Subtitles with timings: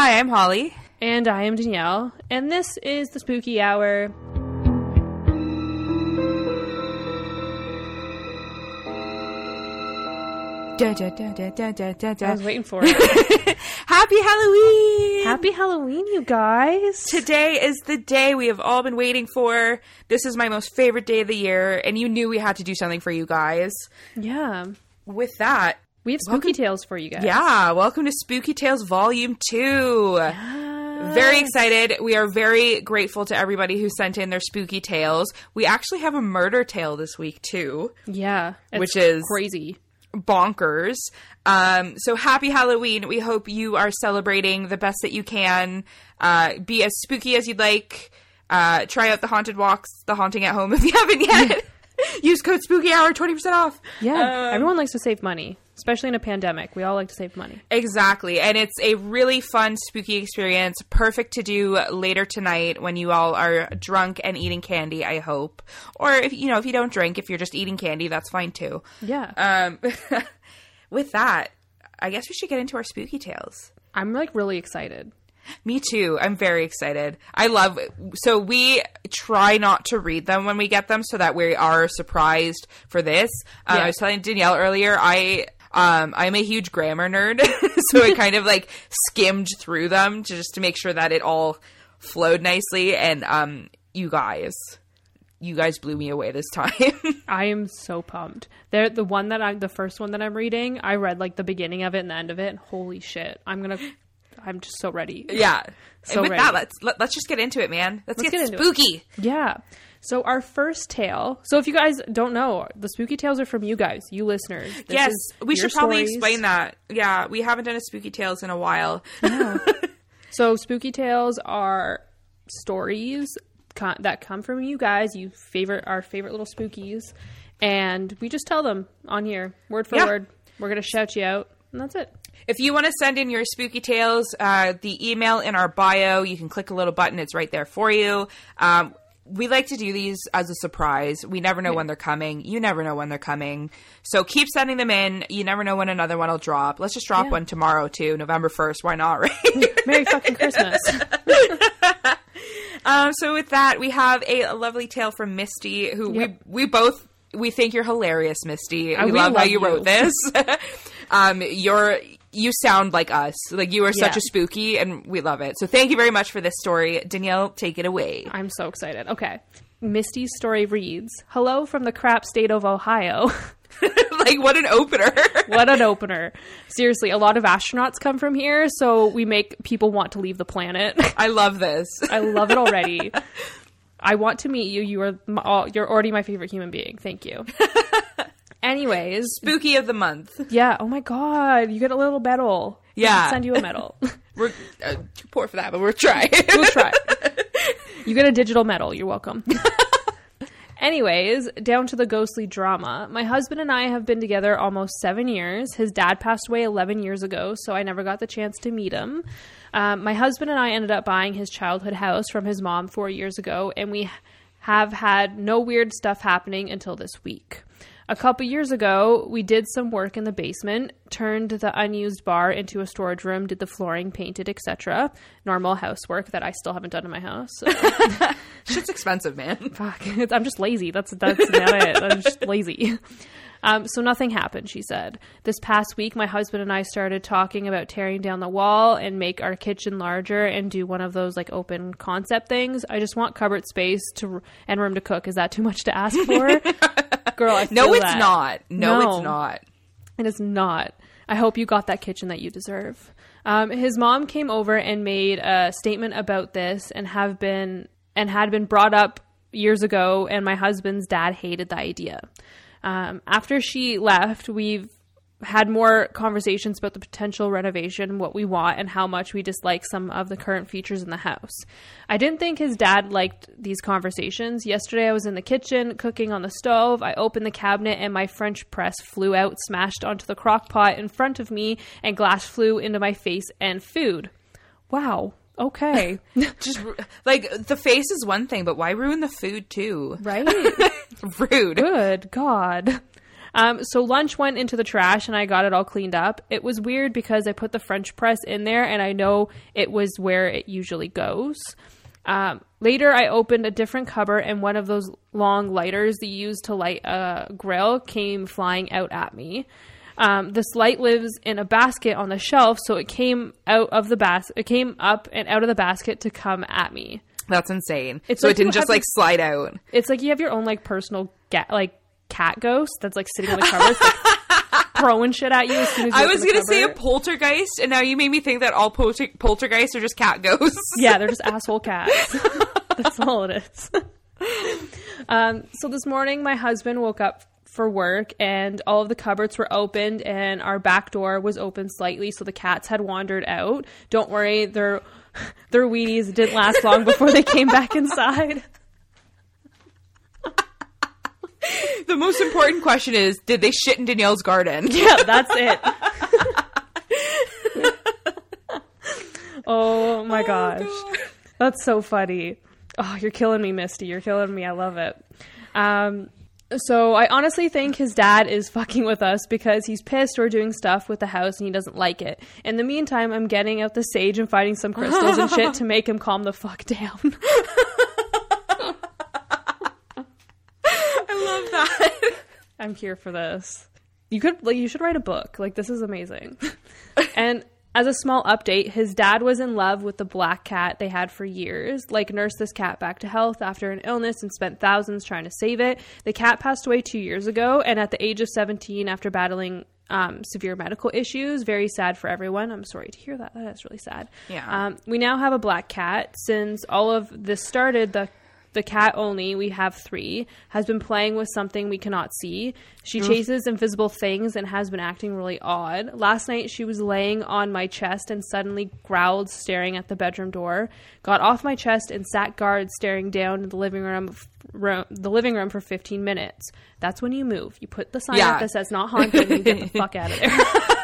[0.00, 0.72] Hi, I'm Holly.
[1.00, 4.06] And I am Danielle, and this is the Spooky Hour.
[10.78, 12.94] Da, da, da, da, da, da, da, I was waiting for it.
[13.86, 15.24] Happy Halloween!
[15.24, 17.02] Happy Halloween, you guys!
[17.06, 19.80] Today is the day we have all been waiting for.
[20.06, 22.62] This is my most favorite day of the year, and you knew we had to
[22.62, 23.72] do something for you guys.
[24.14, 24.66] Yeah.
[25.06, 25.78] With that,
[26.08, 27.22] We have spooky tales for you guys.
[27.22, 30.14] yeah, welcome to Spooky Tales Volume 2.
[31.12, 31.96] Very excited.
[32.00, 35.30] We are very grateful to everybody who sent in their spooky tales.
[35.52, 37.92] We actually have a murder tale this week, too.
[38.06, 38.54] Yeah.
[38.72, 39.76] It's Which is- crazy.
[40.14, 40.96] bonkers.
[41.44, 43.06] Um, so happy Halloween.
[43.06, 45.84] We hope you are celebrating the best that you can.
[46.18, 48.12] Uh, be as spooky as you'd like.
[48.48, 51.66] Uh, try out the haunted walks, the haunting at home if you haven't yet.
[52.22, 53.78] Use code spooky hour 20% off.
[54.00, 54.14] Yeah.
[54.14, 56.76] Um, Everyone likes to save money, especially in a pandemic.
[56.76, 57.60] We all like to save money.
[57.70, 58.40] Exactly.
[58.40, 60.76] And it's a really fun, spooky experience.
[60.90, 65.62] Perfect to do later tonight when you all are drunk and eating candy, I hope.
[65.96, 68.52] Or if, you know, if you don't drink, if you're just eating candy, that's fine
[68.52, 68.82] too.
[69.00, 69.32] Yeah.
[69.36, 69.78] Um,
[70.90, 71.48] with that,
[71.98, 73.72] I guess we should get into our spooky tales.
[73.94, 75.12] I'm like really excited.
[75.64, 76.18] Me too.
[76.20, 77.16] I'm very excited.
[77.34, 77.78] I love
[78.16, 81.88] so we try not to read them when we get them so that we are
[81.88, 83.30] surprised for this.
[83.66, 83.84] Uh, Yeah.
[83.84, 87.40] I was telling Danielle earlier, I um I'm a huge grammar nerd,
[87.90, 88.68] so I kind of like
[89.08, 91.58] skimmed through them to just to make sure that it all
[91.98, 94.54] flowed nicely and um you guys
[95.40, 96.72] you guys blew me away this time.
[97.28, 98.48] I am so pumped.
[98.70, 100.80] They're the one that I, the first one that I'm reading.
[100.82, 102.48] I read like the beginning of it and the end of it.
[102.48, 103.40] And holy shit!
[103.46, 103.78] I'm gonna,
[104.44, 105.26] I'm just so ready.
[105.30, 105.62] yeah.
[106.02, 106.42] So and with ready.
[106.42, 108.02] that, let's let, let's just get into it, man.
[108.06, 109.04] Let's, Let's get, get spooky.
[109.16, 109.58] Yeah.
[110.00, 111.40] So our first tale.
[111.44, 114.72] So if you guys don't know, the spooky tales are from you guys, you listeners.
[114.74, 116.10] This yes, is we should probably stories.
[116.16, 116.76] explain that.
[116.88, 119.02] Yeah, we haven't done a spooky tales in a while.
[120.30, 122.00] So spooky tales are
[122.48, 123.26] stories
[123.74, 125.14] co- that come from you guys.
[125.14, 127.00] You favorite our favorite little spookies,
[127.60, 130.06] and we just tell them on here, word for Yeah.
[130.06, 130.26] word.
[130.58, 132.12] We're gonna shout you out, and that's it.
[132.46, 136.22] If you want to send in your spooky tales, uh, the email in our bio,
[136.22, 137.18] you can click a little button.
[137.18, 138.28] It's right there for you.
[138.58, 138.94] Um,
[139.30, 141.18] we like to do these as a surprise.
[141.26, 142.44] We never know when they're coming.
[142.44, 143.70] You never know when they're coming.
[144.02, 145.24] So keep sending them in.
[145.28, 146.80] You never know when another one will drop.
[146.80, 147.30] Let's just drop Yeah.
[147.32, 148.76] one tomorrow too, November 1st.
[148.82, 149.86] Why not, right?
[149.86, 150.78] Merry fucking Christmas.
[152.84, 156.40] Um, so with that, we have a lovely tale from Misty, who Yep.
[156.46, 158.96] we we both we think you're hilarious, Misty.
[158.96, 159.64] We, we love, how you you.
[159.64, 160.12] wrote this.
[161.10, 161.98] um, you're
[162.38, 163.52] you sound like us.
[163.52, 165.58] Like you are such a spooky, and we love it.
[165.58, 167.50] So thank you very much for this story, Danielle.
[167.50, 168.26] Take it away.
[168.30, 169.08] I'm so excited.
[169.08, 169.40] Okay.
[169.80, 173.30] Misty's story reads Hello from the crap state of Ohio.
[173.82, 175.12] like what an opener.
[175.46, 176.32] what an opener.
[176.68, 180.38] Seriously, a lot of astronauts come from here, so we make people want to leave
[180.38, 180.94] the planet.
[181.16, 181.86] I love this.
[182.10, 183.12] I love it already.
[184.00, 184.82] I want to meet you.
[184.82, 186.98] You are m- all, you're already my favorite human being.
[187.00, 187.44] Thank you.
[188.62, 190.40] Anyways, Spooky of the month.
[190.50, 190.76] yeah.
[190.80, 192.80] Oh my god, you get a little medal.
[192.96, 193.30] Yeah.
[193.30, 193.96] send you a medal.
[194.36, 194.52] We're
[194.84, 196.30] uh, too poor for that, but we're trying.
[196.54, 196.92] we'll try.
[198.06, 198.94] You get a digital medal.
[198.94, 199.44] You're welcome.
[200.80, 203.08] Anyways, down to the ghostly drama.
[203.10, 205.74] My husband and I have been together almost seven years.
[205.74, 208.92] His dad passed away 11 years ago, so I never got the chance to meet
[208.92, 209.24] him.
[209.74, 213.10] Um, my husband and I ended up buying his childhood house from his mom four
[213.10, 214.08] years ago, and we
[214.60, 217.64] have had no weird stuff happening until this week.
[218.10, 222.50] A couple years ago, we did some work in the basement, turned the unused bar
[222.50, 225.12] into a storage room, did the flooring, painted, etc.
[225.44, 227.50] Normal housework that I still haven't done in my house.
[227.58, 227.70] So,
[228.64, 229.56] Shit's expensive, man.
[229.74, 230.00] fuck,
[230.32, 230.90] I'm just lazy.
[230.90, 232.02] That's that's not it.
[232.02, 232.98] I'm just lazy.
[233.62, 235.18] Um, so nothing happened, she said.
[235.42, 239.18] This past week, my husband and I started talking about tearing down the wall and
[239.18, 242.84] make our kitchen larger and do one of those like open concept things.
[242.88, 245.26] I just want cupboard space to and room to cook.
[245.26, 246.60] Is that too much to ask for?
[247.38, 248.18] Girl, I No, it's that.
[248.18, 248.60] not.
[248.68, 249.10] No, No.
[249.16, 249.60] it's not.
[250.18, 250.92] It is not.
[251.28, 253.14] I hope you got that kitchen that you deserve.
[253.46, 258.28] Um, his mom came over and made a statement about this and have been and
[258.28, 259.20] had been brought up
[259.52, 260.26] years ago.
[260.30, 262.20] And my husband's dad hated the idea.
[262.82, 264.90] Um, after she left, we've
[265.42, 269.84] had more conversations about the potential renovation, what we want, and how much we dislike
[269.84, 271.52] some of the current features in the house.
[272.08, 274.66] I didn't think his dad liked these conversations.
[274.66, 277.02] Yesterday, I was in the kitchen cooking on the stove.
[277.02, 280.98] I opened the cabinet, and my French press flew out, smashed onto the crock pot
[280.98, 284.30] in front of me, and glass flew into my face and food.
[284.90, 285.34] Wow.
[285.58, 286.18] Okay.
[286.60, 286.80] Just
[287.24, 290.16] like the face is one thing, but why ruin the food too?
[290.20, 290.46] right?
[291.38, 291.76] Rude.
[291.76, 293.00] Good God.
[293.58, 296.40] Um, so lunch went into the trash and I got it all cleaned up.
[296.48, 299.90] It was weird because I put the French press in there and I know it
[299.90, 301.56] was where it usually goes.
[302.24, 306.48] Um, later, I opened a different cupboard and one of those long lighters that you
[306.48, 309.66] use to light a grill came flying out at me.
[310.18, 314.08] Um, this light lives in a basket on the shelf, so it came out of
[314.08, 314.52] the basket.
[314.56, 317.22] It came up and out of the basket to come at me.
[317.48, 318.20] That's insane.
[318.28, 319.78] It's so like it didn't just like slide out.
[319.90, 321.97] It's like you have your own like personal ga- like
[322.28, 326.08] cat ghost that's like sitting on the it's, like, throwing shit at you as soon
[326.08, 328.74] as you I was gonna say a poltergeist, and now you made me think that
[328.74, 330.80] all polter- poltergeists are just cat ghosts.
[330.96, 332.36] yeah, they're just asshole cats.
[332.96, 333.90] That's all it is.
[335.28, 339.56] um, so this morning, my husband woke up for work, and all of the cupboards
[339.56, 343.86] were opened, and our back door was open slightly, so the cats had wandered out.
[344.10, 345.02] Don't worry, their
[345.70, 348.62] their weenies didn't last long before they came back inside.
[352.06, 354.88] The most important question is, did they shit in Danielle's garden?
[354.92, 355.80] Yeah, that's it.
[359.66, 360.88] oh my gosh.
[361.58, 362.56] That's so funny.
[362.98, 364.06] Oh, you're killing me, Misty.
[364.06, 364.64] You're killing me.
[364.64, 365.22] I love it.
[365.74, 366.30] Um,
[366.76, 370.72] so I honestly think his dad is fucking with us because he's pissed or doing
[370.72, 372.40] stuff with the house and he doesn't like it.
[372.64, 375.84] In the meantime, I'm getting out the sage and finding some crystals and shit to
[375.84, 377.18] make him calm the fuck down.
[380.90, 382.34] I love that.
[382.78, 383.88] I'm here for this.
[384.30, 385.58] You could like you should write a book.
[385.58, 386.58] Like this is amazing.
[387.36, 387.64] and
[387.94, 391.32] as a small update, his dad was in love with the black cat they had
[391.32, 392.10] for years.
[392.10, 395.50] Like nursed this cat back to health after an illness and spent thousands trying to
[395.50, 395.98] save it.
[396.24, 399.84] The cat passed away 2 years ago and at the age of 17 after battling
[400.10, 401.62] um, severe medical issues.
[401.62, 402.70] Very sad for everyone.
[402.70, 403.54] I'm sorry to hear that.
[403.54, 404.28] That is really sad.
[404.48, 404.66] Yeah.
[404.68, 406.34] Um, we now have a black cat.
[406.36, 408.28] Since all of this started, the
[408.78, 412.74] the cat only, we have three, has been playing with something we cannot see.
[413.02, 413.26] She mm.
[413.26, 416.14] chases invisible things and has been acting really odd.
[416.14, 420.52] Last night, she was laying on my chest and suddenly growled, staring at the bedroom
[420.52, 420.90] door.
[421.24, 424.32] Got off my chest and sat guard, staring down in the living room,
[424.72, 426.70] room the living room for 15 minutes.
[427.00, 427.76] That's when you move.
[427.80, 428.52] You put the sign Yeah.
[428.52, 430.96] up that says "not haunted" and get the fuck out of there.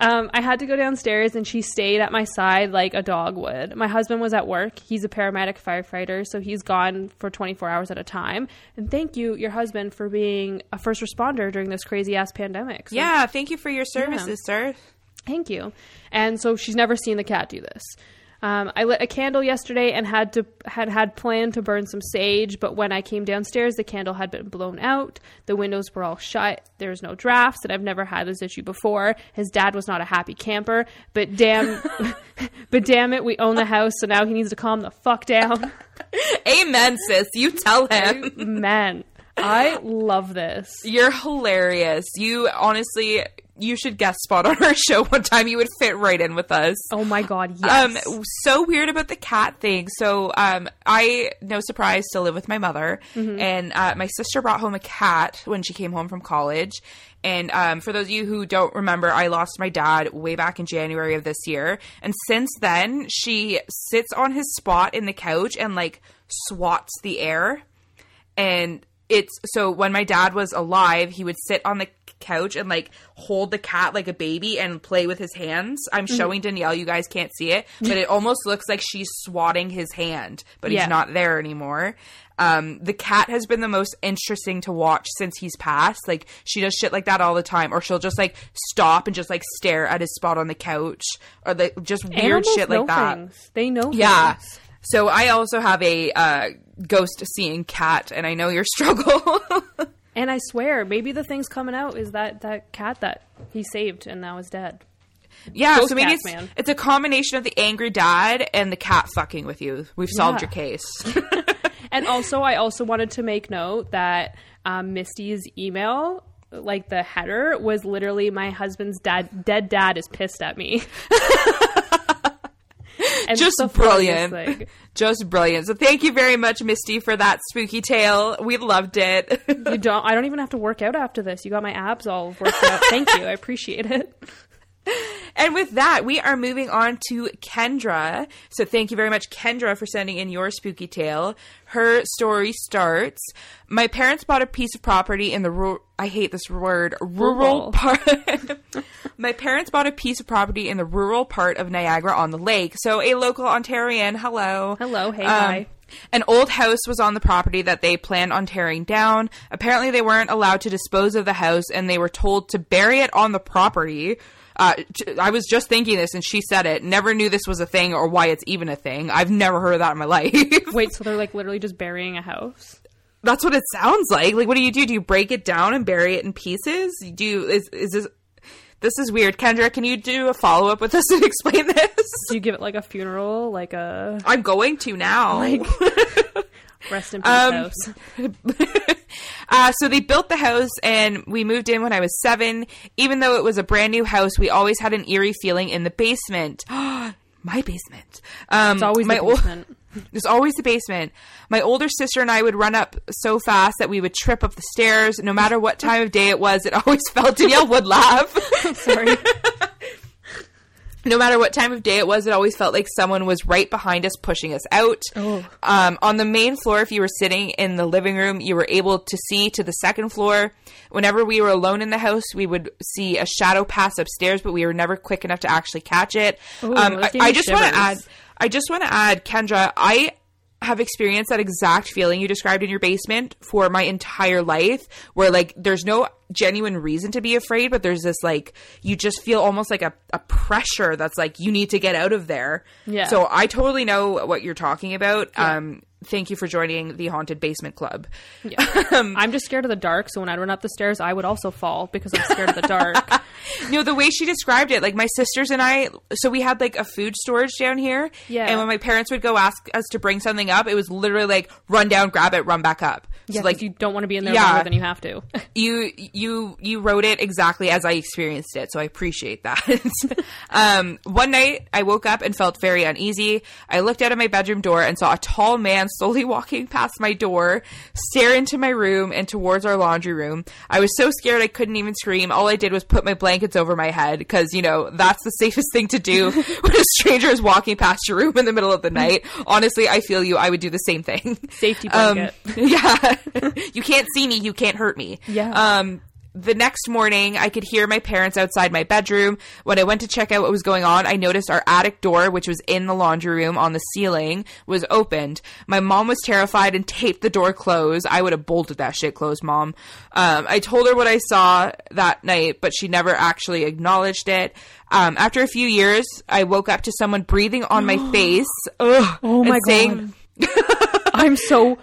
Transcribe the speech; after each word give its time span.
Um, 0.00 0.30
I 0.32 0.40
had 0.40 0.60
to 0.60 0.66
go 0.66 0.76
downstairs 0.76 1.34
and 1.34 1.46
she 1.46 1.60
stayed 1.60 2.00
at 2.00 2.12
my 2.12 2.24
side 2.24 2.70
like 2.70 2.94
a 2.94 3.02
dog 3.02 3.36
would. 3.36 3.74
My 3.74 3.88
husband 3.88 4.20
was 4.20 4.32
at 4.32 4.46
work. 4.46 4.78
He's 4.78 5.04
a 5.04 5.08
paramedic 5.08 5.56
firefighter, 5.60 6.24
so 6.24 6.40
he's 6.40 6.62
gone 6.62 7.10
for 7.18 7.30
24 7.30 7.68
hours 7.68 7.90
at 7.90 7.98
a 7.98 8.04
time. 8.04 8.46
And 8.76 8.90
thank 8.90 9.16
you, 9.16 9.34
your 9.34 9.50
husband, 9.50 9.92
for 9.92 10.08
being 10.08 10.62
a 10.72 10.78
first 10.78 11.02
responder 11.02 11.50
during 11.50 11.68
this 11.70 11.82
crazy 11.82 12.14
ass 12.14 12.30
pandemic. 12.32 12.90
So 12.90 12.96
Yeah, 12.96 13.26
thank 13.26 13.50
you 13.50 13.56
for 13.56 13.70
your 13.70 13.84
services, 13.84 14.38
sir. 14.44 14.74
Thank 15.26 15.50
you. 15.50 15.72
And 16.12 16.40
so 16.40 16.56
she's 16.56 16.76
never 16.76 16.96
seen 16.96 17.16
the 17.16 17.24
cat 17.24 17.48
do 17.48 17.60
this. 17.60 17.82
Um, 18.40 18.70
I 18.76 18.84
lit 18.84 19.02
a 19.02 19.06
candle 19.08 19.42
yesterday 19.42 19.92
and 19.92 20.06
had 20.06 20.32
to 20.34 20.46
had 20.64 20.88
had 20.88 21.16
planned 21.16 21.54
to 21.54 21.62
burn 21.62 21.86
some 21.86 22.00
sage, 22.00 22.60
but 22.60 22.76
when 22.76 22.92
I 22.92 23.02
came 23.02 23.24
downstairs, 23.24 23.74
the 23.74 23.82
candle 23.82 24.14
had 24.14 24.30
been 24.30 24.48
blown 24.48 24.78
out. 24.78 25.18
The 25.46 25.56
windows 25.56 25.92
were 25.92 26.04
all 26.04 26.16
shut. 26.16 26.64
There 26.78 26.90
was 26.90 27.02
no 27.02 27.16
drafts, 27.16 27.64
and 27.64 27.72
I've 27.72 27.82
never 27.82 28.04
had 28.04 28.28
this 28.28 28.40
issue 28.40 28.62
before. 28.62 29.16
His 29.32 29.48
dad 29.50 29.74
was 29.74 29.88
not 29.88 30.00
a 30.00 30.04
happy 30.04 30.34
camper, 30.34 30.86
but 31.14 31.34
damn, 31.34 31.82
but 32.70 32.84
damn 32.84 33.12
it, 33.12 33.24
we 33.24 33.36
own 33.38 33.56
the 33.56 33.64
house, 33.64 33.92
so 33.98 34.06
now 34.06 34.24
he 34.24 34.34
needs 34.34 34.50
to 34.50 34.56
calm 34.56 34.80
the 34.82 34.92
fuck 34.92 35.24
down. 35.24 35.72
Amen, 36.46 36.96
sis. 37.08 37.26
You 37.34 37.50
tell 37.50 37.88
him. 37.88 38.32
Man, 38.36 39.02
I 39.36 39.78
love 39.82 40.34
this. 40.34 40.70
You're 40.84 41.10
hilarious. 41.10 42.04
You 42.16 42.48
honestly, 42.54 43.24
you 43.58 43.76
should 43.76 43.98
guest 43.98 44.20
spot 44.22 44.46
on 44.46 44.62
our 44.62 44.74
show 44.88 45.04
one 45.04 45.22
time. 45.22 45.48
You 45.48 45.58
would 45.58 45.68
fit 45.78 45.96
right 45.96 46.20
in 46.20 46.34
with 46.34 46.50
us. 46.52 46.76
Oh 46.92 47.04
my 47.04 47.22
god, 47.22 47.56
yes. 47.58 48.06
Um, 48.06 48.22
so 48.42 48.62
weird 48.64 48.88
about 48.88 49.08
the 49.08 49.16
cat 49.16 49.60
thing. 49.60 49.88
So, 49.98 50.32
um, 50.36 50.68
I, 50.86 51.32
no 51.40 51.60
surprise, 51.60 52.04
still 52.08 52.22
live 52.22 52.34
with 52.34 52.48
my 52.48 52.58
mother, 52.58 53.00
and 53.14 53.72
uh, 53.74 53.94
my 53.96 54.06
sister 54.06 54.42
brought 54.42 54.60
home 54.60 54.74
a 54.74 54.80
cat 54.80 55.42
when 55.44 55.62
she 55.62 55.74
came 55.74 55.92
home 55.92 56.08
from 56.08 56.20
college. 56.20 56.72
And 57.24 57.50
um, 57.50 57.80
for 57.80 57.92
those 57.92 58.06
of 58.06 58.10
you 58.10 58.26
who 58.26 58.46
don't 58.46 58.72
remember, 58.74 59.10
I 59.10 59.26
lost 59.26 59.58
my 59.58 59.70
dad 59.70 60.12
way 60.12 60.36
back 60.36 60.60
in 60.60 60.66
January 60.66 61.14
of 61.14 61.24
this 61.24 61.46
year, 61.46 61.78
and 62.00 62.14
since 62.26 62.50
then, 62.60 63.06
she 63.08 63.60
sits 63.68 64.12
on 64.12 64.32
his 64.32 64.54
spot 64.54 64.94
in 64.94 65.06
the 65.06 65.12
couch 65.12 65.56
and 65.58 65.74
like 65.74 66.00
swats 66.28 66.92
the 67.02 67.20
air 67.20 67.62
and 68.38 68.86
it's 69.08 69.32
so 69.46 69.70
when 69.70 69.92
my 69.92 70.04
dad 70.04 70.32
was 70.32 70.52
alive 70.52 71.10
he 71.10 71.24
would 71.24 71.36
sit 71.46 71.60
on 71.64 71.78
the 71.78 71.88
couch 72.20 72.56
and 72.56 72.68
like 72.68 72.90
hold 73.14 73.50
the 73.50 73.58
cat 73.58 73.94
like 73.94 74.08
a 74.08 74.12
baby 74.12 74.58
and 74.58 74.82
play 74.82 75.06
with 75.06 75.18
his 75.18 75.34
hands 75.34 75.80
i'm 75.92 76.06
Mm-hmm. 76.06 76.16
showing 76.16 76.40
danielle 76.40 76.74
you 76.74 76.84
guys 76.84 77.06
can't 77.06 77.30
see 77.36 77.52
it 77.52 77.66
but 77.80 77.92
it 77.92 78.08
almost 78.08 78.46
looks 78.46 78.68
like 78.68 78.80
she's 78.82 79.08
swatting 79.22 79.70
his 79.70 79.92
hand 79.92 80.42
but 80.60 80.70
Yeah. 80.70 80.80
he's 80.82 80.88
not 80.88 81.12
there 81.12 81.38
anymore 81.38 81.96
um, 82.40 82.78
the 82.78 82.92
cat 82.92 83.28
has 83.30 83.46
been 83.46 83.60
the 83.62 83.66
most 83.68 83.96
interesting 84.00 84.60
to 84.60 84.70
watch 84.72 85.08
since 85.18 85.36
he's 85.38 85.56
passed 85.56 86.06
like 86.06 86.26
she 86.44 86.60
does 86.60 86.72
shit 86.74 86.92
like 86.92 87.06
that 87.06 87.20
all 87.20 87.34
the 87.34 87.42
time 87.42 87.74
or 87.74 87.80
she'll 87.80 87.98
just 87.98 88.16
like 88.16 88.36
stop 88.54 89.08
and 89.08 89.14
just 89.16 89.28
like 89.28 89.42
stare 89.56 89.88
at 89.88 90.00
his 90.00 90.14
spot 90.14 90.38
on 90.38 90.46
the 90.46 90.54
couch 90.54 91.02
or 91.44 91.54
like 91.54 91.82
just 91.82 92.04
weird 92.04 92.20
Animals 92.22 92.54
shit 92.54 92.70
like 92.70 92.86
that 92.86 93.16
Things. 93.16 93.50
They 93.54 93.70
know. 93.70 93.90
yeah. 93.92 94.34
things. 94.34 94.60
So 94.82 95.08
I 95.08 95.28
also 95.30 95.58
have 95.58 95.82
a 95.82 96.12
uh, 96.12 96.50
ghost 96.86 97.22
seeing 97.34 97.64
cat, 97.64 98.12
and 98.14 98.24
I 98.24 98.34
know 98.34 98.48
your 98.48 98.64
struggle. 98.76 99.40
And 100.18 100.30
I 100.30 100.38
swear, 100.50 100.84
maybe 100.84 101.12
the 101.12 101.22
thing's 101.22 101.46
coming 101.48 101.74
out 101.76 101.96
is 101.96 102.10
that 102.10 102.40
that 102.40 102.72
cat 102.72 103.00
that 103.02 103.22
he 103.52 103.62
saved 103.62 104.06
and 104.08 104.20
now 104.20 104.38
is 104.38 104.48
dead. 104.48 104.80
yeah, 105.54 105.76
Ghost 105.76 105.90
so 105.90 105.94
maybe 105.94 106.10
cats, 106.10 106.22
it's 106.26 106.34
man. 106.34 106.50
it's 106.56 106.68
a 106.68 106.74
combination 106.74 107.38
of 107.38 107.44
the 107.44 107.52
angry 107.56 107.90
dad 107.90 108.48
and 108.52 108.72
the 108.72 108.76
cat 108.76 109.08
fucking 109.14 109.46
with 109.46 109.62
you. 109.62 109.86
We've 109.94 110.10
solved 110.10 110.42
Yeah. 110.42 110.46
your 110.48 110.50
case. 110.52 110.84
And 111.90 112.06
also, 112.06 112.42
I 112.42 112.56
also 112.56 112.84
wanted 112.84 113.12
to 113.12 113.22
make 113.22 113.48
note 113.48 113.92
that 113.92 114.34
um, 114.66 114.92
Misty's 114.92 115.42
email, 115.56 116.22
like 116.50 116.90
the 116.90 117.02
header, 117.02 117.56
was 117.58 117.82
literally 117.82 118.30
my 118.30 118.50
husband's 118.50 118.98
dad. 119.00 119.44
Dead 119.46 119.70
dad 119.70 119.96
is 119.96 120.06
pissed 120.08 120.42
at 120.42 120.58
me. 120.58 120.82
Just 123.34 123.62
brilliant. 123.74 124.68
Just 124.94 125.28
brilliant. 125.28 125.66
So 125.66 125.74
thank 125.74 126.02
you 126.02 126.12
very 126.12 126.36
much, 126.36 126.62
Misty, 126.62 127.00
for 127.00 127.16
that 127.16 127.40
spooky 127.50 127.80
tale. 127.80 128.36
We 128.40 128.56
loved 128.56 128.96
it. 128.96 129.42
You 129.48 129.54
don't. 129.78 130.04
I 130.04 130.14
don't 130.14 130.24
even 130.24 130.38
have 130.38 130.50
to 130.50 130.58
work 130.58 130.82
out 130.82 130.96
after 130.96 131.22
this. 131.22 131.44
You 131.44 131.50
got 131.50 131.62
my 131.62 131.72
abs 131.72 132.06
all 132.06 132.34
worked 132.40 132.62
out. 132.64 132.80
Thank 132.90 133.12
you. 133.14 133.24
I 133.24 133.32
appreciate 133.32 133.86
it. 133.86 134.12
And 135.38 135.54
with 135.54 135.70
that, 135.70 136.04
we 136.04 136.18
are 136.20 136.36
moving 136.36 136.68
on 136.68 136.98
to 137.08 137.28
Kendra. 137.40 138.26
So 138.50 138.64
thank 138.64 138.90
you 138.90 138.96
very 138.96 139.08
much, 139.08 139.30
Kendra, 139.30 139.76
for 139.78 139.86
sending 139.86 140.18
in 140.18 140.28
your 140.28 140.50
spooky 140.50 140.86
tale. 140.88 141.36
Her 141.66 142.02
story 142.04 142.52
starts 142.52 143.22
My 143.68 143.86
parents 143.86 144.24
bought 144.24 144.42
a 144.42 144.46
piece 144.46 144.74
of 144.74 144.82
property 144.82 145.32
in 145.32 145.42
the 145.42 145.50
rural, 145.50 145.78
I 145.98 146.08
hate 146.08 146.32
this 146.32 146.50
word, 146.50 146.96
rural 147.00 147.36
Rural. 147.36 147.72
part. 147.72 148.00
My 149.16 149.32
parents 149.32 149.70
bought 149.70 149.86
a 149.86 149.92
piece 149.92 150.20
of 150.20 150.26
property 150.26 150.68
in 150.68 150.76
the 150.76 150.84
rural 150.84 151.24
part 151.24 151.56
of 151.56 151.70
Niagara 151.70 152.16
on 152.16 152.30
the 152.30 152.38
lake. 152.38 152.74
So 152.76 153.00
a 153.00 153.14
local 153.14 153.44
Ontarian, 153.44 154.16
hello. 154.16 154.76
Hello. 154.78 155.12
Hey. 155.12 155.24
Um, 155.24 155.30
hi. 155.30 155.66
An 156.12 156.22
old 156.28 156.50
house 156.50 156.86
was 156.86 157.00
on 157.00 157.14
the 157.14 157.20
property 157.20 157.62
that 157.62 157.80
they 157.80 157.96
planned 157.96 158.32
on 158.32 158.44
tearing 158.44 158.84
down. 158.84 159.30
Apparently, 159.50 159.90
they 159.90 160.02
weren't 160.02 160.30
allowed 160.30 160.60
to 160.62 160.70
dispose 160.70 161.14
of 161.14 161.24
the 161.24 161.32
house 161.32 161.70
and 161.72 161.88
they 161.88 161.96
were 161.96 162.10
told 162.10 162.50
to 162.50 162.58
bury 162.58 163.00
it 163.00 163.14
on 163.14 163.32
the 163.32 163.40
property. 163.40 164.18
Uh, 164.58 164.74
I 165.20 165.30
was 165.30 165.46
just 165.46 165.68
thinking 165.68 165.96
this 165.96 166.14
and 166.14 166.24
she 166.24 166.40
said 166.40 166.66
it. 166.66 166.82
Never 166.82 167.14
knew 167.14 167.28
this 167.28 167.46
was 167.46 167.60
a 167.60 167.66
thing 167.66 167.94
or 167.94 168.08
why 168.08 168.26
it's 168.26 168.42
even 168.46 168.68
a 168.68 168.74
thing. 168.76 169.08
I've 169.10 169.30
never 169.30 169.60
heard 169.60 169.74
of 169.74 169.78
that 169.78 169.92
in 169.92 169.98
my 169.98 170.04
life. 170.06 170.32
Wait, 170.72 170.92
so 170.92 171.04
they're 171.04 171.16
like 171.16 171.32
literally 171.34 171.58
just 171.60 171.78
burying 171.78 172.16
a 172.16 172.22
house? 172.22 172.80
That's 173.22 173.44
what 173.44 173.54
it 173.54 173.62
sounds 173.72 174.08
like. 174.10 174.34
Like, 174.34 174.48
what 174.48 174.56
do 174.56 174.62
you 174.62 174.72
do? 174.72 174.86
Do 174.86 174.92
you 174.92 175.00
break 175.00 175.30
it 175.30 175.44
down 175.44 175.74
and 175.74 175.84
bury 175.86 176.14
it 176.14 176.24
in 176.24 176.32
pieces? 176.32 176.92
Do 177.14 177.24
you, 177.24 177.46
is, 177.48 177.68
is 177.72 177.90
this, 177.90 178.06
this 178.80 178.96
is 178.98 179.10
weird. 179.10 179.38
Kendra, 179.38 179.72
can 179.72 179.82
you 179.84 179.96
do 179.96 180.28
a 180.28 180.34
follow 180.34 180.70
up 180.70 180.80
with 180.80 180.94
us 180.94 181.10
and 181.12 181.24
explain 181.24 181.66
this? 181.66 182.06
Do 182.28 182.34
you 182.34 182.40
give 182.40 182.54
it 182.54 182.60
like 182.60 182.74
a 182.76 182.82
funeral, 182.82 183.50
like 183.50 183.72
a 183.72 184.20
I'm 184.24 184.42
going 184.42 184.76
to 184.78 184.96
now. 184.96 185.40
rest 186.90 187.14
in 187.14 187.22
peace 187.22 187.30
Um, 187.30 187.52
house? 187.54 188.94
Uh, 189.48 189.72
so 189.72 189.88
they 189.88 190.00
built 190.00 190.28
the 190.28 190.36
house 190.36 190.70
and 190.82 191.24
we 191.26 191.44
moved 191.44 191.68
in 191.68 191.82
when 191.82 191.92
I 191.92 192.00
was 192.00 192.20
seven. 192.20 192.66
Even 192.96 193.20
though 193.20 193.36
it 193.36 193.44
was 193.44 193.58
a 193.58 193.62
brand 193.62 193.92
new 193.92 194.04
house, 194.04 194.38
we 194.38 194.50
always 194.50 194.78
had 194.78 194.92
an 194.92 195.08
eerie 195.08 195.34
feeling 195.40 195.68
in 195.68 195.84
the 195.84 195.90
basement. 195.90 196.64
my 196.70 197.14
basement. 197.44 198.20
Um, 198.50 198.76
It's 198.76 198.82
always 198.82 199.06
my 199.06 199.20
basement. 199.20 199.76
There's 200.12 200.26
always 200.26 200.54
the 200.54 200.62
basement. 200.62 201.12
My 201.48 201.60
older 201.62 201.88
sister 201.88 202.20
and 202.20 202.30
I 202.30 202.42
would 202.42 202.54
run 202.54 202.74
up 202.74 202.96
so 203.10 203.38
fast 203.38 203.76
that 203.78 203.88
we 203.88 204.00
would 204.00 204.14
trip 204.14 204.44
up 204.44 204.54
the 204.54 204.62
stairs. 204.72 205.18
No 205.18 205.32
matter 205.32 205.58
what 205.58 205.78
time 205.78 206.02
of 206.02 206.10
day 206.10 206.28
it 206.28 206.38
was, 206.38 206.66
it 206.66 206.74
always 206.86 207.00
felt 207.10 207.36
Danielle 207.38 207.66
would 207.68 207.86
laugh. 207.86 208.30
Sorry. 208.74 209.16
No 211.08 211.18
matter 211.18 211.38
what 211.38 211.52
time 211.52 211.72
of 211.72 211.82
day 211.82 211.98
it 211.98 212.06
was, 212.06 212.26
it 212.26 212.32
always 212.32 212.56
felt 212.56 212.72
like 212.72 212.86
someone 212.94 213.26
was 213.26 213.46
right 213.46 213.68
behind 213.68 214.04
us 214.06 214.12
pushing 214.20 214.54
us 214.54 214.62
out. 214.70 215.02
Oh. 215.16 215.46
Um, 215.62 215.98
on 216.02 216.16
the 216.16 216.24
main 216.24 216.56
floor, 216.56 216.80
if 216.80 216.92
you 216.92 217.00
were 217.00 217.08
sitting 217.08 217.50
in 217.50 217.76
the 217.76 217.86
living 217.86 218.16
room, 218.16 218.40
you 218.40 218.54
were 218.54 218.66
able 218.68 218.98
to 218.98 219.16
see 219.28 219.50
to 219.50 219.62
the 219.62 219.72
second 219.72 220.10
floor. 220.10 220.52
Whenever 220.90 221.24
we 221.24 221.40
were 221.40 221.50
alone 221.50 221.82
in 221.82 221.90
the 221.90 221.98
house, 221.98 222.24
we 222.34 222.46
would 222.46 222.70
see 222.82 223.18
a 223.18 223.26
shadow 223.26 223.64
pass 223.64 223.98
upstairs, 223.98 224.42
but 224.42 224.52
we 224.52 224.64
were 224.64 224.74
never 224.74 224.96
quick 224.96 225.24
enough 225.24 225.40
to 225.40 225.50
actually 225.50 225.82
catch 225.82 226.16
it. 226.16 226.38
Ooh, 226.62 226.74
um, 226.74 226.98
I, 226.98 227.10
I 227.20 227.32
just 227.32 227.50
want 227.50 227.64
to 227.64 227.74
add. 227.74 227.98
I 228.40 228.48
just 228.48 228.70
want 228.70 228.84
to 228.84 228.92
add, 228.92 229.24
Kendra. 229.24 229.72
I 229.76 230.12
have 230.68 230.80
experienced 230.80 231.30
that 231.30 231.40
exact 231.40 231.88
feeling 231.88 232.20
you 232.20 232.28
described 232.28 232.62
in 232.62 232.70
your 232.70 232.78
basement 232.78 233.34
for 233.40 233.68
my 233.68 233.82
entire 233.82 234.42
life 234.42 234.86
where 235.14 235.30
like 235.30 235.52
there's 235.56 235.84
no 235.84 236.08
genuine 236.30 236.76
reason 236.76 237.10
to 237.10 237.20
be 237.20 237.36
afraid 237.36 237.70
but 237.70 237.82
there's 237.82 238.02
this 238.02 238.16
like 238.22 238.52
you 238.82 238.94
just 238.94 239.22
feel 239.22 239.40
almost 239.40 239.70
like 239.70 239.82
a, 239.82 239.92
a 240.12 240.18
pressure 240.18 240.94
that's 240.94 241.16
like 241.16 241.40
you 241.40 241.50
need 241.50 241.70
to 241.70 241.78
get 241.78 241.94
out 241.94 242.12
of 242.12 242.26
there. 242.26 242.64
Yeah. 242.86 243.06
so 243.06 243.26
i 243.30 243.46
totally 243.46 243.84
know 243.84 244.26
what 244.26 244.42
you're 244.42 244.54
talking 244.54 244.94
about. 244.94 245.30
Um 245.36 245.82
thank 246.04 246.30
you 246.30 246.36
for 246.36 246.46
joining 246.46 246.96
the 246.96 247.08
haunted 247.08 247.40
basement 247.40 247.74
club 247.74 248.06
Yeah. 248.44 248.64
Um, 248.92 249.14
I'm 249.16 249.32
just 249.32 249.44
scared 249.44 249.64
of 249.64 249.68
the 249.68 249.76
dark, 249.76 250.08
so 250.08 250.20
when 250.20 250.28
I 250.28 250.36
run 250.36 250.50
up 250.50 250.62
the 250.62 250.68
stairs, 250.70 250.98
I 251.00 251.12
would 251.12 251.24
also 251.24 251.50
fall 251.50 251.88
because 251.92 252.12
I'm 252.14 252.22
scared 252.24 252.48
of 252.50 252.54
the 252.54 252.62
dark. 252.62 252.96
No, 253.70 253.82
the 253.82 253.94
way 253.94 254.10
she 254.10 254.26
described 254.26 254.70
it, 254.72 254.82
like 254.82 254.94
my 254.94 255.06
sisters 255.14 255.50
and 255.50 255.62
I, 255.62 255.88
so 256.14 256.28
we 256.28 256.40
had 256.40 256.60
like 256.60 256.76
a 256.76 256.84
food 256.84 257.14
storage 257.16 257.52
down 257.58 257.78
here. 257.78 258.10
Yeah. 258.28 258.46
And 258.46 258.58
when 258.58 258.66
my 258.66 258.76
parents 258.76 259.10
would 259.10 259.22
go 259.22 259.36
ask 259.38 259.68
us 259.74 259.84
to 259.92 259.98
bring 259.98 260.20
something 260.20 260.50
up, 260.50 260.66
it 260.66 260.74
was 260.74 260.90
literally 260.90 261.26
like 261.26 261.50
run 261.68 261.88
down, 261.88 262.10
grab 262.10 262.34
it, 262.34 262.44
run 262.46 262.62
back 262.62 262.82
up. 262.82 263.06
Yeah, 263.28 263.40
so 263.42 263.44
like 263.46 263.62
you 263.62 263.68
don't 263.70 263.94
want 263.94 264.04
to 264.04 264.08
be 264.08 264.16
in 264.16 264.24
there 264.24 264.34
Yeah. 264.34 264.44
longer 264.44 264.64
than 264.64 264.72
you 264.72 264.80
have 264.80 265.00
to. 265.02 265.22
you 265.54 265.92
you 265.96 266.56
you 266.60 266.80
wrote 266.80 267.04
it 267.04 267.20
exactly 267.20 267.70
as 267.70 267.84
I 267.84 267.92
experienced 267.92 268.56
it, 268.56 268.70
so 268.72 268.80
I 268.80 268.84
appreciate 268.84 269.42
that. 269.44 269.62
um, 270.50 270.98
one 271.04 271.30
night 271.30 271.68
I 271.72 271.82
woke 271.82 272.06
up 272.06 272.22
and 272.22 272.34
felt 272.34 272.60
very 272.60 272.84
uneasy. 272.84 273.42
I 273.68 273.80
looked 273.80 274.02
out 274.02 274.12
of 274.12 274.18
my 274.18 274.26
bedroom 274.26 274.60
door 274.60 274.82
and 274.82 274.98
saw 274.98 275.14
a 275.14 275.18
tall 275.18 275.58
man 275.58 275.86
slowly 275.90 276.24
walking 276.24 276.66
past 276.66 276.94
my 277.00 277.12
door, 277.12 277.62
stare 277.94 278.34
into 278.34 278.58
my 278.58 278.68
room 278.70 279.12
and 279.12 279.28
towards 279.28 279.64
our 279.66 279.76
laundry 279.76 280.12
room. 280.12 280.44
I 280.70 280.80
was 280.80 280.96
so 280.96 281.10
scared 281.10 281.42
I 281.42 281.46
couldn't 281.48 281.76
even 281.76 281.94
scream. 281.94 282.32
All 282.32 282.48
I 282.48 282.56
did 282.56 282.72
was 282.72 282.84
put 282.84 283.04
my 283.04 283.14
blankets 283.14 283.56
over 283.56 283.76
my 283.76 283.90
head 283.90 284.18
because 284.18 284.52
you 284.52 284.62
know 284.62 284.90
that's 284.90 285.22
the 285.24 285.30
safest 285.30 285.68
thing 285.72 285.88
to 285.88 285.98
do 285.98 286.30
when 286.30 286.76
a 286.76 286.84
stranger 286.98 287.28
is 287.28 287.42
walking 287.42 287.76
past 287.76 288.08
your 288.08 288.16
room 288.18 288.36
in 288.38 288.44
the 288.44 288.52
middle 288.52 288.72
of 288.72 288.82
the 288.82 288.90
night. 288.90 289.24
Honestly, 289.46 289.88
I 289.88 290.00
feel 290.00 290.22
you. 290.24 290.36
I 290.36 290.50
would 290.50 290.60
do 290.60 290.70
the 290.70 290.78
same 290.78 291.02
thing. 291.02 291.38
Safety 291.50 291.88
Um, 291.88 292.14
blanket. 292.14 292.34
yeah. 292.56 293.14
you 293.74 293.82
can't 293.82 294.06
see 294.14 294.26
me, 294.26 294.36
you 294.36 294.52
can't 294.52 294.76
hurt 294.76 294.96
me. 294.96 295.18
Yeah. 295.26 295.78
Um 295.78 296.00
the 296.34 296.54
next 296.54 296.88
morning, 296.88 297.36
I 297.36 297.48
could 297.48 297.64
hear 297.64 297.86
my 297.86 297.98
parents 297.98 298.36
outside 298.36 298.70
my 298.70 298.84
bedroom. 298.84 299.38
When 299.64 299.78
I 299.78 299.82
went 299.84 300.02
to 300.02 300.08
check 300.08 300.30
out 300.30 300.42
what 300.42 300.50
was 300.50 300.62
going 300.62 300.84
on, 300.84 301.06
I 301.06 301.16
noticed 301.16 301.50
our 301.50 301.62
attic 301.66 302.00
door, 302.00 302.30
which 302.30 302.46
was 302.46 302.60
in 302.68 302.86
the 302.86 302.94
laundry 302.94 303.44
room 303.44 303.58
on 303.58 303.72
the 303.72 303.80
ceiling, 303.80 304.44
was 304.66 304.84
opened. 304.88 305.40
My 305.66 305.80
mom 305.80 306.06
was 306.06 306.18
terrified 306.24 306.76
and 306.76 306.86
taped 306.86 307.22
the 307.22 307.30
door 307.30 307.52
closed. 307.52 308.06
I 308.08 308.22
would 308.22 308.32
have 308.32 308.46
bolted 308.46 308.76
that 308.76 308.94
shit 308.94 309.14
closed, 309.14 309.42
mom. 309.42 309.74
Um, 310.12 310.46
I 310.48 310.60
told 310.60 310.86
her 310.86 310.94
what 310.94 311.08
I 311.08 311.18
saw 311.18 311.72
that 311.90 312.22
night, 312.22 312.60
but 312.60 312.72
she 312.72 312.86
never 312.86 313.10
actually 313.14 313.64
acknowledged 313.64 314.28
it. 314.28 314.54
Um, 314.92 315.16
after 315.18 315.42
a 315.42 315.48
few 315.48 315.66
years, 315.66 316.06
I 316.28 316.44
woke 316.44 316.68
up 316.68 316.82
to 316.82 316.92
someone 316.98 317.22
breathing 317.22 317.64
on 317.64 317.84
my 317.84 317.96
face. 318.12 318.46
Ugh, 318.78 319.18
Oh 319.22 319.42
my 319.42 319.56
and 319.56 319.62
saying, 319.66 320.14
I'm 321.14 321.36
so. 321.36 321.78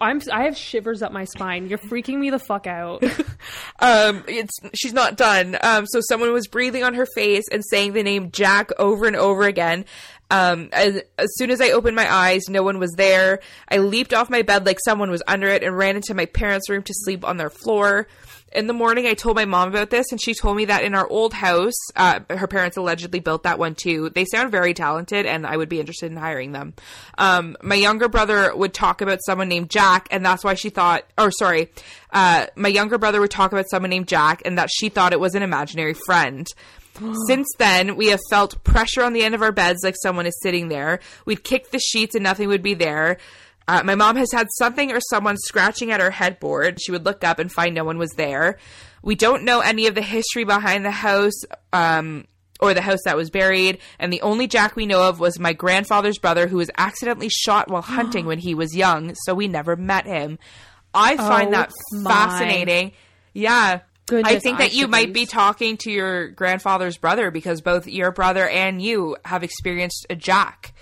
I'm. 0.00 0.20
I 0.32 0.44
have 0.44 0.56
shivers 0.56 1.02
up 1.02 1.12
my 1.12 1.24
spine. 1.24 1.68
You're 1.68 1.78
freaking 1.78 2.18
me 2.18 2.30
the 2.30 2.38
fuck 2.38 2.66
out. 2.66 3.02
um 3.80 4.24
it's 4.28 4.58
she's 4.74 4.92
not 4.92 5.16
done 5.16 5.56
um 5.62 5.86
so 5.86 6.00
someone 6.08 6.32
was 6.32 6.46
breathing 6.46 6.84
on 6.84 6.94
her 6.94 7.06
face 7.14 7.44
and 7.50 7.64
saying 7.64 7.92
the 7.92 8.02
name 8.02 8.30
jack 8.30 8.70
over 8.78 9.06
and 9.06 9.16
over 9.16 9.44
again 9.44 9.84
um 10.30 10.68
as, 10.72 11.00
as 11.18 11.28
soon 11.36 11.50
as 11.50 11.60
i 11.60 11.70
opened 11.70 11.96
my 11.96 12.12
eyes 12.12 12.42
no 12.48 12.62
one 12.62 12.78
was 12.78 12.92
there 12.92 13.40
i 13.68 13.78
leaped 13.78 14.12
off 14.12 14.30
my 14.30 14.42
bed 14.42 14.66
like 14.66 14.78
someone 14.84 15.10
was 15.10 15.22
under 15.26 15.48
it 15.48 15.62
and 15.62 15.76
ran 15.76 15.96
into 15.96 16.14
my 16.14 16.26
parents 16.26 16.68
room 16.68 16.82
to 16.82 16.92
sleep 16.94 17.24
on 17.24 17.36
their 17.36 17.50
floor 17.50 18.06
in 18.52 18.66
the 18.66 18.72
morning 18.72 19.06
i 19.06 19.14
told 19.14 19.36
my 19.36 19.44
mom 19.44 19.68
about 19.68 19.90
this 19.90 20.10
and 20.10 20.20
she 20.20 20.34
told 20.34 20.56
me 20.56 20.64
that 20.64 20.82
in 20.82 20.94
our 20.94 21.08
old 21.08 21.32
house 21.32 21.74
uh, 21.96 22.20
her 22.30 22.46
parents 22.46 22.76
allegedly 22.76 23.20
built 23.20 23.42
that 23.44 23.58
one 23.58 23.74
too 23.74 24.10
they 24.10 24.24
sound 24.24 24.50
very 24.50 24.74
talented 24.74 25.26
and 25.26 25.46
i 25.46 25.56
would 25.56 25.68
be 25.68 25.80
interested 25.80 26.10
in 26.10 26.16
hiring 26.16 26.52
them 26.52 26.74
um, 27.18 27.56
my 27.62 27.74
younger 27.74 28.08
brother 28.08 28.54
would 28.54 28.74
talk 28.74 29.00
about 29.00 29.18
someone 29.24 29.48
named 29.48 29.70
jack 29.70 30.08
and 30.10 30.24
that's 30.24 30.44
why 30.44 30.54
she 30.54 30.70
thought 30.70 31.04
or 31.18 31.30
sorry 31.30 31.70
uh, 32.12 32.46
my 32.56 32.68
younger 32.68 32.98
brother 32.98 33.20
would 33.20 33.30
talk 33.30 33.52
about 33.52 33.68
someone 33.70 33.90
named 33.90 34.08
jack 34.08 34.42
and 34.44 34.58
that 34.58 34.68
she 34.70 34.88
thought 34.88 35.12
it 35.12 35.20
was 35.20 35.34
an 35.34 35.42
imaginary 35.42 35.94
friend 36.06 36.46
since 37.26 37.48
then, 37.58 37.96
we 37.96 38.08
have 38.08 38.20
felt 38.30 38.62
pressure 38.64 39.02
on 39.02 39.12
the 39.12 39.22
end 39.22 39.34
of 39.34 39.42
our 39.42 39.52
beds 39.52 39.80
like 39.82 39.96
someone 40.02 40.26
is 40.26 40.38
sitting 40.42 40.68
there. 40.68 41.00
We'd 41.24 41.44
kick 41.44 41.70
the 41.70 41.78
sheets 41.78 42.14
and 42.14 42.24
nothing 42.24 42.48
would 42.48 42.62
be 42.62 42.74
there. 42.74 43.18
Uh, 43.70 43.82
my 43.84 43.94
mom 43.94 44.16
has 44.16 44.32
had 44.32 44.48
something 44.58 44.90
or 44.90 44.98
someone 45.10 45.36
scratching 45.36 45.92
at 45.92 46.00
her 46.00 46.10
headboard. 46.10 46.80
She 46.82 46.90
would 46.90 47.04
look 47.04 47.22
up 47.22 47.38
and 47.38 47.52
find 47.52 47.72
no 47.72 47.84
one 47.84 47.98
was 47.98 48.10
there. 48.16 48.58
We 49.00 49.14
don't 49.14 49.44
know 49.44 49.60
any 49.60 49.86
of 49.86 49.94
the 49.94 50.02
history 50.02 50.42
behind 50.42 50.84
the 50.84 50.90
house 50.90 51.40
um, 51.72 52.26
or 52.58 52.74
the 52.74 52.80
house 52.82 52.98
that 53.04 53.16
was 53.16 53.30
buried. 53.30 53.78
And 54.00 54.12
the 54.12 54.22
only 54.22 54.48
Jack 54.48 54.74
we 54.74 54.86
know 54.86 55.08
of 55.08 55.20
was 55.20 55.38
my 55.38 55.52
grandfather's 55.52 56.18
brother, 56.18 56.48
who 56.48 56.56
was 56.56 56.68
accidentally 56.76 57.28
shot 57.28 57.70
while 57.70 57.82
hunting 57.98 58.26
when 58.26 58.40
he 58.40 58.56
was 58.56 58.74
young. 58.74 59.14
So 59.14 59.34
we 59.34 59.46
never 59.46 59.76
met 59.76 60.04
him. 60.04 60.40
I 60.92 61.16
find 61.16 61.48
Oh 61.50 61.52
that 61.52 61.70
my. 61.92 62.10
fascinating. 62.10 62.90
Yeah. 63.34 63.82
I 63.82 63.82
Goodness, 64.06 64.42
think 64.42 64.58
I 64.58 64.62
that 64.64 64.74
you 64.74 64.88
might 64.88 65.12
be 65.12 65.26
talking 65.26 65.76
to 65.82 65.92
your 65.92 66.26
grandfather's 66.30 66.96
brother 66.96 67.30
because 67.30 67.60
both 67.60 67.86
your 67.86 68.10
brother 68.10 68.48
and 68.48 68.82
you 68.82 69.16
have 69.24 69.44
experienced 69.44 70.06
a 70.10 70.16
jack. 70.16 70.74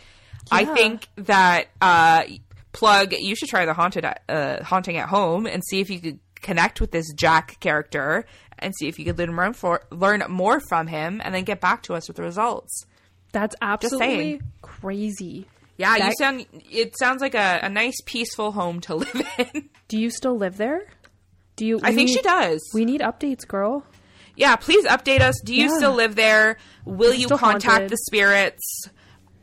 I 0.50 0.64
think 0.64 1.06
that 1.16 1.66
uh, 1.82 2.22
plug 2.72 3.12
you 3.12 3.34
should 3.34 3.48
try 3.48 3.64
the 3.66 3.74
haunted 3.74 4.04
uh, 4.28 4.62
haunting 4.62 4.96
at 4.96 5.08
home 5.08 5.46
and 5.46 5.62
see 5.64 5.80
if 5.80 5.90
you 5.90 6.00
could 6.00 6.18
connect 6.36 6.80
with 6.80 6.90
this 6.92 7.12
Jack 7.14 7.58
character 7.60 8.24
and 8.58 8.74
see 8.76 8.88
if 8.88 8.98
you 8.98 9.04
could 9.04 9.18
learn 9.18 9.34
more, 9.34 9.52
for, 9.52 9.80
learn 9.90 10.22
more 10.28 10.60
from 10.68 10.86
him 10.86 11.20
and 11.24 11.34
then 11.34 11.44
get 11.44 11.60
back 11.60 11.82
to 11.84 11.94
us 11.94 12.08
with 12.08 12.16
the 12.16 12.22
results. 12.22 12.84
That's 13.32 13.54
absolutely 13.62 14.40
crazy. 14.62 15.46
Yeah, 15.76 15.96
you 15.96 16.12
sound. 16.18 16.46
It 16.70 16.98
sounds 16.98 17.20
like 17.20 17.34
a, 17.34 17.60
a 17.62 17.68
nice, 17.68 17.94
peaceful 18.04 18.50
home 18.52 18.80
to 18.82 18.94
live 19.02 19.26
in. 19.38 19.68
Do 19.86 19.98
you 19.98 20.10
still 20.10 20.36
live 20.36 20.56
there? 20.56 20.82
Do 21.54 21.64
you? 21.66 21.78
I 21.82 21.92
think 21.94 22.08
need- 22.08 22.14
she 22.16 22.22
does. 22.22 22.60
We 22.74 22.84
need 22.84 23.00
updates, 23.00 23.46
girl. 23.46 23.84
Yeah, 24.34 24.56
please 24.56 24.86
update 24.86 25.20
us. 25.20 25.34
Do 25.44 25.54
you 25.54 25.68
Yeah. 25.68 25.76
still 25.76 25.92
live 25.94 26.14
there? 26.16 26.58
Will 26.84 27.12
you 27.14 27.28
contact 27.28 27.64
haunted. 27.64 27.90
the 27.90 27.96
spirits? 28.06 28.88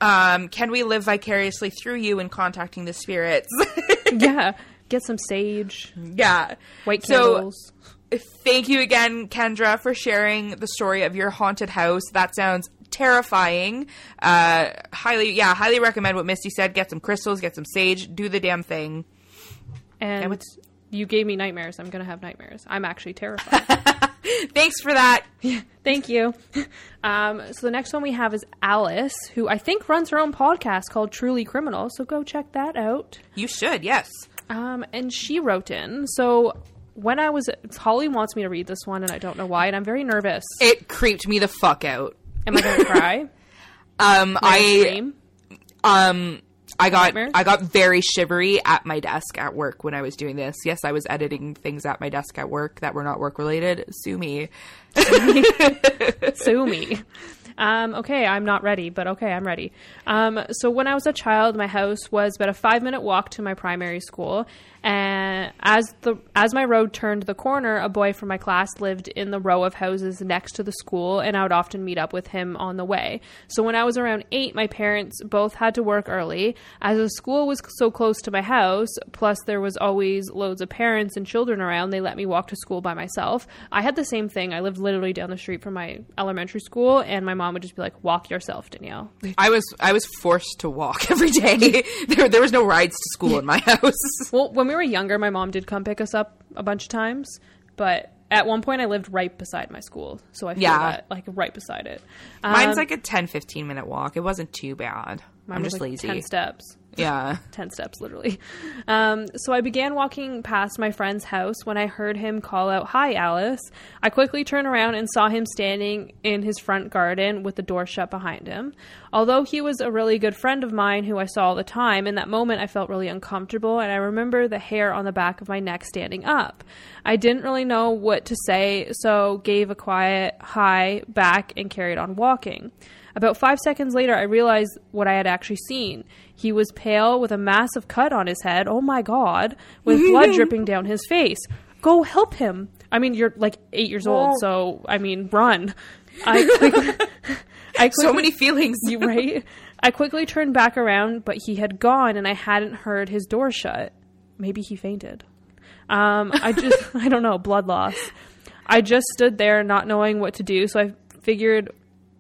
Um, 0.01 0.49
can 0.49 0.71
we 0.71 0.83
live 0.83 1.03
vicariously 1.03 1.69
through 1.69 1.95
you 1.95 2.19
in 2.19 2.29
contacting 2.29 2.85
the 2.85 2.93
spirits? 2.93 3.47
yeah. 4.11 4.53
Get 4.89 5.01
some 5.03 5.17
sage, 5.17 5.93
yeah. 5.97 6.55
white 6.83 7.03
So, 7.03 7.33
candles. 7.35 7.71
thank 8.43 8.69
you 8.69 8.81
again, 8.81 9.27
Kendra, 9.29 9.79
for 9.79 9.93
sharing 9.95 10.51
the 10.51 10.67
story 10.67 11.01
of 11.03 11.15
your 11.15 11.31
haunted 11.31 11.69
house. 11.71 12.03
That 12.13 12.35
sounds 12.35 12.69
terrifying. 12.91 13.87
Uh, 14.21 14.69
highly, 14.93 15.31
yeah, 15.31 15.55
highly 15.55 15.79
recommend 15.79 16.15
what 16.17 16.25
Misty 16.27 16.51
said. 16.51 16.75
Get 16.75 16.91
some 16.91 16.99
crystals, 16.99 17.41
get 17.41 17.55
some 17.55 17.65
sage, 17.65 18.13
do 18.13 18.29
the 18.29 18.39
damn 18.39 18.61
thing. 18.63 19.05
and 19.99 20.29
what's- 20.29 20.59
you 20.91 21.05
gave 21.07 21.25
me 21.25 21.35
nightmares. 21.35 21.79
I'm 21.79 21.89
gonna 21.89 22.05
have 22.05 22.21
nightmares. 22.21 22.63
I'm 22.67 22.85
actually 22.85 23.13
terrified. 23.13 23.63
Thanks 24.53 24.81
for 24.81 24.93
that. 24.93 25.25
Thank 25.83 26.09
you. 26.09 26.33
Um, 27.03 27.41
so 27.51 27.67
the 27.67 27.71
next 27.71 27.93
one 27.93 28.01
we 28.01 28.11
have 28.13 28.33
is 28.33 28.43
Alice, 28.61 29.13
who 29.35 29.47
I 29.47 29.57
think 29.57 29.87
runs 29.87 30.09
her 30.09 30.19
own 30.19 30.33
podcast 30.33 30.83
called 30.89 31.11
Truly 31.11 31.45
Criminal. 31.45 31.89
So 31.95 32.03
go 32.03 32.23
check 32.23 32.51
that 32.53 32.75
out. 32.75 33.19
You 33.35 33.47
should, 33.47 33.83
yes. 33.83 34.09
Um, 34.49 34.83
and 34.93 35.13
she 35.13 35.39
wrote 35.39 35.69
in. 35.69 36.07
So 36.07 36.57
when 36.95 37.19
I 37.19 37.29
was, 37.29 37.49
Holly 37.77 38.07
wants 38.07 38.35
me 38.35 38.43
to 38.43 38.49
read 38.49 38.67
this 38.67 38.79
one, 38.85 39.03
and 39.03 39.11
I 39.11 39.19
don't 39.19 39.37
know 39.37 39.45
why, 39.45 39.67
and 39.67 39.75
I'm 39.75 39.83
very 39.83 40.03
nervous. 40.03 40.43
It 40.59 40.87
creeped 40.87 41.27
me 41.27 41.39
the 41.39 41.47
fuck 41.47 41.85
out. 41.85 42.15
Am 42.47 42.57
I 42.57 42.61
going 42.61 42.79
to 42.79 42.85
cry? 42.85 43.25
Um, 43.97 44.31
Am 44.31 44.39
I 44.41 45.13
I 45.85 46.09
um 46.09 46.41
I 46.79 46.89
got 46.89 47.05
Nightmares? 47.05 47.31
I 47.33 47.43
got 47.43 47.61
very 47.61 48.01
shivery 48.01 48.63
at 48.63 48.85
my 48.85 48.99
desk 48.99 49.37
at 49.37 49.55
work 49.55 49.83
when 49.83 49.93
I 49.93 50.01
was 50.01 50.15
doing 50.15 50.35
this. 50.35 50.55
Yes, 50.65 50.79
I 50.83 50.91
was 50.91 51.05
editing 51.09 51.55
things 51.55 51.85
at 51.85 52.01
my 52.01 52.09
desk 52.09 52.37
at 52.37 52.49
work 52.49 52.81
that 52.81 52.93
were 52.93 53.03
not 53.03 53.19
work 53.19 53.37
related. 53.39 53.85
Sue 53.91 54.17
me. 54.17 54.49
Sue 56.35 56.65
me. 56.65 57.01
Um, 57.57 57.95
okay, 57.95 58.25
I'm 58.25 58.43
not 58.43 58.63
ready, 58.63 58.89
but 58.89 59.07
okay, 59.07 59.31
I'm 59.31 59.45
ready. 59.45 59.71
Um, 60.05 60.41
so 60.51 60.69
when 60.69 60.87
I 60.87 60.93
was 60.93 61.07
a 61.07 61.13
child, 61.13 61.55
my 61.55 61.67
house 61.67 62.11
was 62.11 62.35
about 62.35 62.49
a 62.49 62.53
five 62.53 62.83
minute 62.83 63.01
walk 63.01 63.29
to 63.31 63.41
my 63.41 63.53
primary 63.53 64.01
school, 64.01 64.45
and 64.85 65.51
as 65.61 65.95
the 66.01 66.15
as 66.35 66.53
my 66.53 66.63
road 66.63 66.93
turned 66.93 67.23
the 67.23 67.33
corner, 67.33 67.79
a 67.79 67.89
boy 67.89 68.13
from 68.13 68.29
my 68.29 68.37
class 68.37 68.69
lived 68.79 69.07
in 69.07 69.31
the 69.31 69.39
row 69.39 69.63
of 69.63 69.73
houses 69.73 70.21
next 70.21 70.53
to 70.53 70.63
the 70.63 70.71
school, 70.71 71.19
and 71.19 71.35
I 71.35 71.41
would 71.41 71.51
often 71.51 71.83
meet 71.83 71.97
up 71.97 72.13
with 72.13 72.27
him 72.27 72.55
on 72.57 72.77
the 72.77 72.85
way. 72.85 73.21
So 73.47 73.63
when 73.63 73.73
I 73.73 73.83
was 73.83 73.97
around 73.97 74.25
eight, 74.31 74.53
my 74.53 74.67
parents 74.67 75.23
both 75.23 75.55
had 75.55 75.73
to 75.75 75.83
work 75.83 76.07
early. 76.07 76.55
As 76.83 76.99
the 76.99 77.09
school 77.09 77.47
was 77.47 77.61
so 77.77 77.89
close 77.89 78.21
to 78.21 78.31
my 78.31 78.43
house, 78.43 78.89
plus 79.11 79.39
there 79.47 79.59
was 79.59 79.75
always 79.77 80.29
loads 80.29 80.61
of 80.61 80.69
parents 80.69 81.17
and 81.17 81.25
children 81.25 81.61
around, 81.61 81.89
they 81.89 81.99
let 82.01 82.15
me 82.15 82.27
walk 82.27 82.47
to 82.49 82.55
school 82.55 82.81
by 82.81 82.93
myself. 82.93 83.47
I 83.71 83.81
had 83.81 83.95
the 83.95 84.05
same 84.05 84.29
thing. 84.29 84.53
I 84.53 84.59
lived 84.59 84.77
literally 84.77 85.13
down 85.13 85.31
the 85.31 85.37
street 85.37 85.63
from 85.63 85.73
my 85.73 86.01
elementary 86.15 86.61
school, 86.61 86.99
and 86.99 87.25
my 87.25 87.33
mom 87.33 87.55
would 87.55 87.63
just 87.63 87.75
be 87.75 87.81
like, 87.81 88.03
"Walk 88.03 88.29
yourself, 88.29 88.69
Danielle." 88.69 89.11
I 89.39 89.49
was 89.49 89.63
I 89.79 89.93
was 89.93 90.05
forced 90.21 90.59
to 90.59 90.69
walk 90.69 91.09
every 91.11 91.31
day. 91.31 91.83
there 92.07 92.29
there 92.29 92.41
was 92.41 92.51
no 92.51 92.63
rides 92.63 92.95
to 92.95 93.09
school 93.13 93.39
in 93.39 93.45
my 93.45 93.57
house. 93.57 93.93
Well, 94.31 94.53
when 94.53 94.67
we 94.67 94.74
were 94.75 94.81
younger, 94.83 95.17
my 95.17 95.29
mom 95.29 95.51
did 95.51 95.67
come 95.67 95.83
pick 95.83 95.99
us 96.01 96.13
up 96.13 96.43
a 96.55 96.63
bunch 96.63 96.83
of 96.83 96.89
times, 96.89 97.39
but 97.75 98.11
at 98.31 98.45
one 98.47 98.61
point 98.61 98.81
I 98.81 98.85
lived 98.85 99.11
right 99.11 99.35
beside 99.37 99.69
my 99.71 99.79
school, 99.79 100.19
so 100.31 100.47
I 100.47 100.53
feel 100.55 100.63
Yeah. 100.63 100.77
that 100.79 101.05
like 101.09 101.23
right 101.27 101.53
beside 101.53 101.85
it. 101.87 102.01
Um, 102.43 102.53
Mine's 102.53 102.77
like 102.77 102.91
a 102.91 102.97
10 102.97 103.27
15 103.27 103.67
minute 103.67 103.87
walk. 103.87 104.17
It 104.17 104.21
wasn't 104.21 104.51
too 104.53 104.75
bad. 104.75 105.21
I'm 105.49 105.63
just 105.63 105.75
like 105.75 105.91
lazy. 105.91 106.07
Ten 106.07 106.21
steps. 106.23 106.75
Yeah. 106.97 107.37
10 107.51 107.71
steps 107.71 108.01
literally. 108.01 108.39
Um, 108.87 109.25
so 109.35 109.51
I 109.51 109.61
began 109.61 109.95
walking 109.95 110.43
past 110.43 110.77
my 110.77 110.91
friend's 110.91 111.23
house 111.23 111.55
when 111.65 111.77
I 111.77 111.87
heard 111.87 112.17
him 112.17 112.39
call 112.39 112.69
out, 112.69 112.87
Hi, 112.87 113.13
Alice. 113.15 113.61
I 114.03 114.09
quickly 114.09 114.43
turned 114.43 114.67
around 114.67 114.95
and 114.95 115.09
saw 115.09 115.27
him 115.27 115.45
standing 115.45 116.13
in 116.23 116.43
his 116.43 116.59
front 116.59 116.91
garden 116.91 117.43
with 117.43 117.55
the 117.55 117.63
door 117.63 117.85
shut 117.85 118.11
behind 118.11 118.47
him. 118.47 118.73
Although 119.11 119.43
he 119.43 119.61
was 119.61 119.79
a 119.79 119.91
really 119.91 120.19
good 120.19 120.35
friend 120.35 120.63
of 120.63 120.71
mine 120.71 121.03
who 121.03 121.17
I 121.17 121.25
saw 121.25 121.47
all 121.47 121.55
the 121.55 121.63
time, 121.63 122.05
in 122.05 122.15
that 122.15 122.29
moment 122.29 122.61
I 122.61 122.67
felt 122.67 122.89
really 122.89 123.07
uncomfortable 123.07 123.79
and 123.79 123.91
I 123.91 123.95
remember 123.95 124.47
the 124.47 124.59
hair 124.59 124.93
on 124.93 125.05
the 125.05 125.11
back 125.11 125.41
of 125.41 125.47
my 125.47 125.59
neck 125.59 125.83
standing 125.85 126.25
up. 126.25 126.63
I 127.05 127.15
didn't 127.15 127.43
really 127.43 127.65
know 127.65 127.89
what 127.89 128.25
to 128.25 128.35
say, 128.45 128.89
so 128.91 129.39
gave 129.39 129.69
a 129.69 129.75
quiet 129.75 130.35
hi 130.41 131.01
back 131.07 131.53
and 131.57 131.69
carried 131.69 131.97
on 131.97 132.15
walking. 132.15 132.71
About 133.15 133.37
five 133.37 133.59
seconds 133.59 133.93
later, 133.95 134.13
I 134.13 134.23
realized 134.23 134.77
what 134.91 135.07
I 135.07 135.13
had 135.13 135.25
actually 135.27 135.59
seen. 135.67 136.03
He 136.35 136.51
was 136.51 136.71
pale 136.73 137.19
with 137.19 137.31
a 137.31 137.37
massive 137.37 137.87
cut 137.87 138.11
on 138.11 138.27
his 138.27 138.41
head. 138.43 138.67
Oh 138.67 138.81
my 138.81 139.01
god, 139.01 139.55
with 139.85 139.99
blood 139.99 140.33
dripping 140.35 140.65
down 140.65 140.85
his 140.85 141.05
face. 141.07 141.39
Go 141.81 142.03
help 142.03 142.33
him. 142.33 142.69
I 142.91 142.99
mean, 142.99 143.13
you're 143.13 143.33
like 143.37 143.57
eight 143.73 143.89
years 143.89 144.07
old, 144.07 144.39
so 144.39 144.83
I 144.87 144.97
mean, 144.97 145.29
run. 145.31 145.73
I 146.25 146.45
quickly, 146.57 147.07
I 147.77 147.89
So 147.89 148.13
many 148.13 148.31
feelings. 148.31 148.77
you 148.83 148.99
right? 149.07 149.43
I 149.81 149.91
quickly 149.91 150.25
turned 150.25 150.53
back 150.53 150.77
around, 150.77 151.25
but 151.25 151.37
he 151.45 151.55
had 151.55 151.79
gone, 151.79 152.17
and 152.17 152.27
I 152.27 152.33
hadn't 152.33 152.73
heard 152.73 153.09
his 153.09 153.25
door 153.25 153.51
shut. 153.51 153.93
Maybe 154.37 154.61
he 154.61 154.75
fainted. 154.75 155.23
Um, 155.89 156.31
I 156.33 156.51
just, 156.51 156.95
I 156.95 157.07
don't 157.09 157.21
know, 157.23 157.37
blood 157.37 157.67
loss. 157.67 157.95
I 158.65 158.81
just 158.81 159.05
stood 159.13 159.37
there, 159.37 159.63
not 159.63 159.87
knowing 159.87 160.19
what 160.19 160.33
to 160.35 160.43
do. 160.43 160.67
So 160.67 160.79
I 160.79 160.93
figured, 161.21 161.69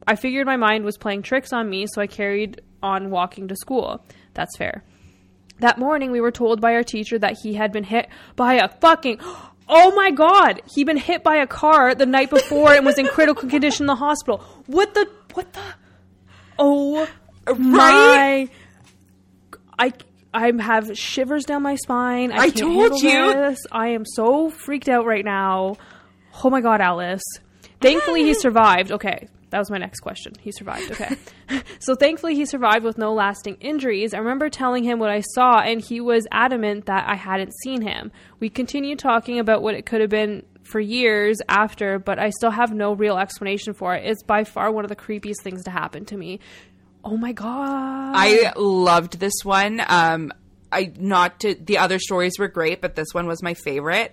I 0.07 0.15
figured 0.15 0.45
my 0.45 0.57
mind 0.57 0.85
was 0.85 0.97
playing 0.97 1.23
tricks 1.23 1.51
on 1.53 1.69
me. 1.69 1.87
So 1.87 2.01
I 2.01 2.07
carried 2.07 2.61
on 2.81 3.09
walking 3.09 3.47
to 3.47 3.55
school. 3.55 4.03
That's 4.33 4.55
fair. 4.57 4.83
That 5.59 5.79
morning, 5.79 6.11
we 6.11 6.21
were 6.21 6.31
told 6.31 6.59
by 6.59 6.73
our 6.73 6.83
teacher 6.83 7.17
that 7.19 7.37
he 7.41 7.53
had 7.53 7.71
been 7.71 7.85
hit 7.85 8.09
by 8.35 8.55
a 8.55 8.67
fucking. 8.67 9.19
Oh 9.67 9.95
my 9.95 10.11
god! 10.11 10.61
He'd 10.75 10.83
been 10.83 10.95
hit 10.95 11.23
by 11.23 11.37
a 11.37 11.47
car 11.47 11.95
the 11.95 12.05
night 12.05 12.29
before 12.29 12.75
and 12.75 12.85
was 12.85 12.99
in 12.99 13.07
critical 13.07 13.49
condition 13.49 13.85
in 13.85 13.87
the 13.87 13.95
hospital. 13.95 14.37
What 14.67 14.93
the? 14.93 15.09
What 15.33 15.51
the? 15.53 15.61
Oh 16.59 17.09
my! 17.57 18.47
I 19.79 19.93
I 20.35 20.51
have 20.59 20.95
shivers 20.95 21.45
down 21.45 21.63
my 21.63 21.77
spine. 21.77 22.31
I, 22.31 22.43
I 22.43 22.49
told 22.49 23.01
you. 23.01 23.33
This. 23.33 23.59
I 23.71 23.87
am 23.87 24.05
so 24.05 24.51
freaked 24.51 24.87
out 24.87 25.07
right 25.07 25.25
now. 25.25 25.77
Oh 26.43 26.51
my 26.51 26.61
god, 26.61 26.79
Alice! 26.79 27.23
Thankfully, 27.81 28.23
he 28.23 28.33
survived. 28.33 28.91
Okay, 28.91 29.27
that 29.49 29.59
was 29.59 29.69
my 29.69 29.77
next 29.77 29.99
question. 30.01 30.33
He 30.39 30.51
survived. 30.51 30.91
Okay, 30.91 31.15
so 31.79 31.95
thankfully 31.95 32.35
he 32.35 32.45
survived 32.45 32.83
with 32.83 32.97
no 32.97 33.13
lasting 33.13 33.57
injuries. 33.61 34.13
I 34.13 34.17
remember 34.19 34.49
telling 34.49 34.83
him 34.83 34.99
what 34.99 35.09
I 35.09 35.21
saw, 35.21 35.59
and 35.59 35.81
he 35.81 36.01
was 36.01 36.27
adamant 36.31 36.85
that 36.87 37.07
I 37.07 37.15
hadn't 37.15 37.53
seen 37.63 37.81
him. 37.81 38.11
We 38.39 38.49
continued 38.49 38.99
talking 38.99 39.39
about 39.39 39.61
what 39.61 39.75
it 39.75 39.85
could 39.85 40.01
have 40.01 40.09
been 40.09 40.43
for 40.63 40.79
years 40.79 41.37
after, 41.47 41.99
but 41.99 42.19
I 42.19 42.31
still 42.31 42.51
have 42.51 42.73
no 42.73 42.93
real 42.93 43.17
explanation 43.17 43.73
for 43.73 43.95
it. 43.95 44.03
It's 44.05 44.23
by 44.23 44.43
far 44.43 44.71
one 44.71 44.83
of 44.83 44.89
the 44.89 44.95
creepiest 44.95 45.41
things 45.43 45.63
to 45.65 45.71
happen 45.71 46.05
to 46.05 46.17
me. 46.17 46.39
Oh 47.03 47.17
my 47.17 47.33
god! 47.33 48.13
I 48.15 48.51
loved 48.57 49.19
this 49.19 49.43
one. 49.43 49.81
Um, 49.87 50.33
I 50.71 50.91
not 50.97 51.39
to 51.41 51.53
the 51.53 51.77
other 51.77 51.99
stories 51.99 52.39
were 52.39 52.47
great, 52.47 52.81
but 52.81 52.95
this 52.95 53.13
one 53.13 53.27
was 53.27 53.43
my 53.43 53.53
favorite 53.53 54.11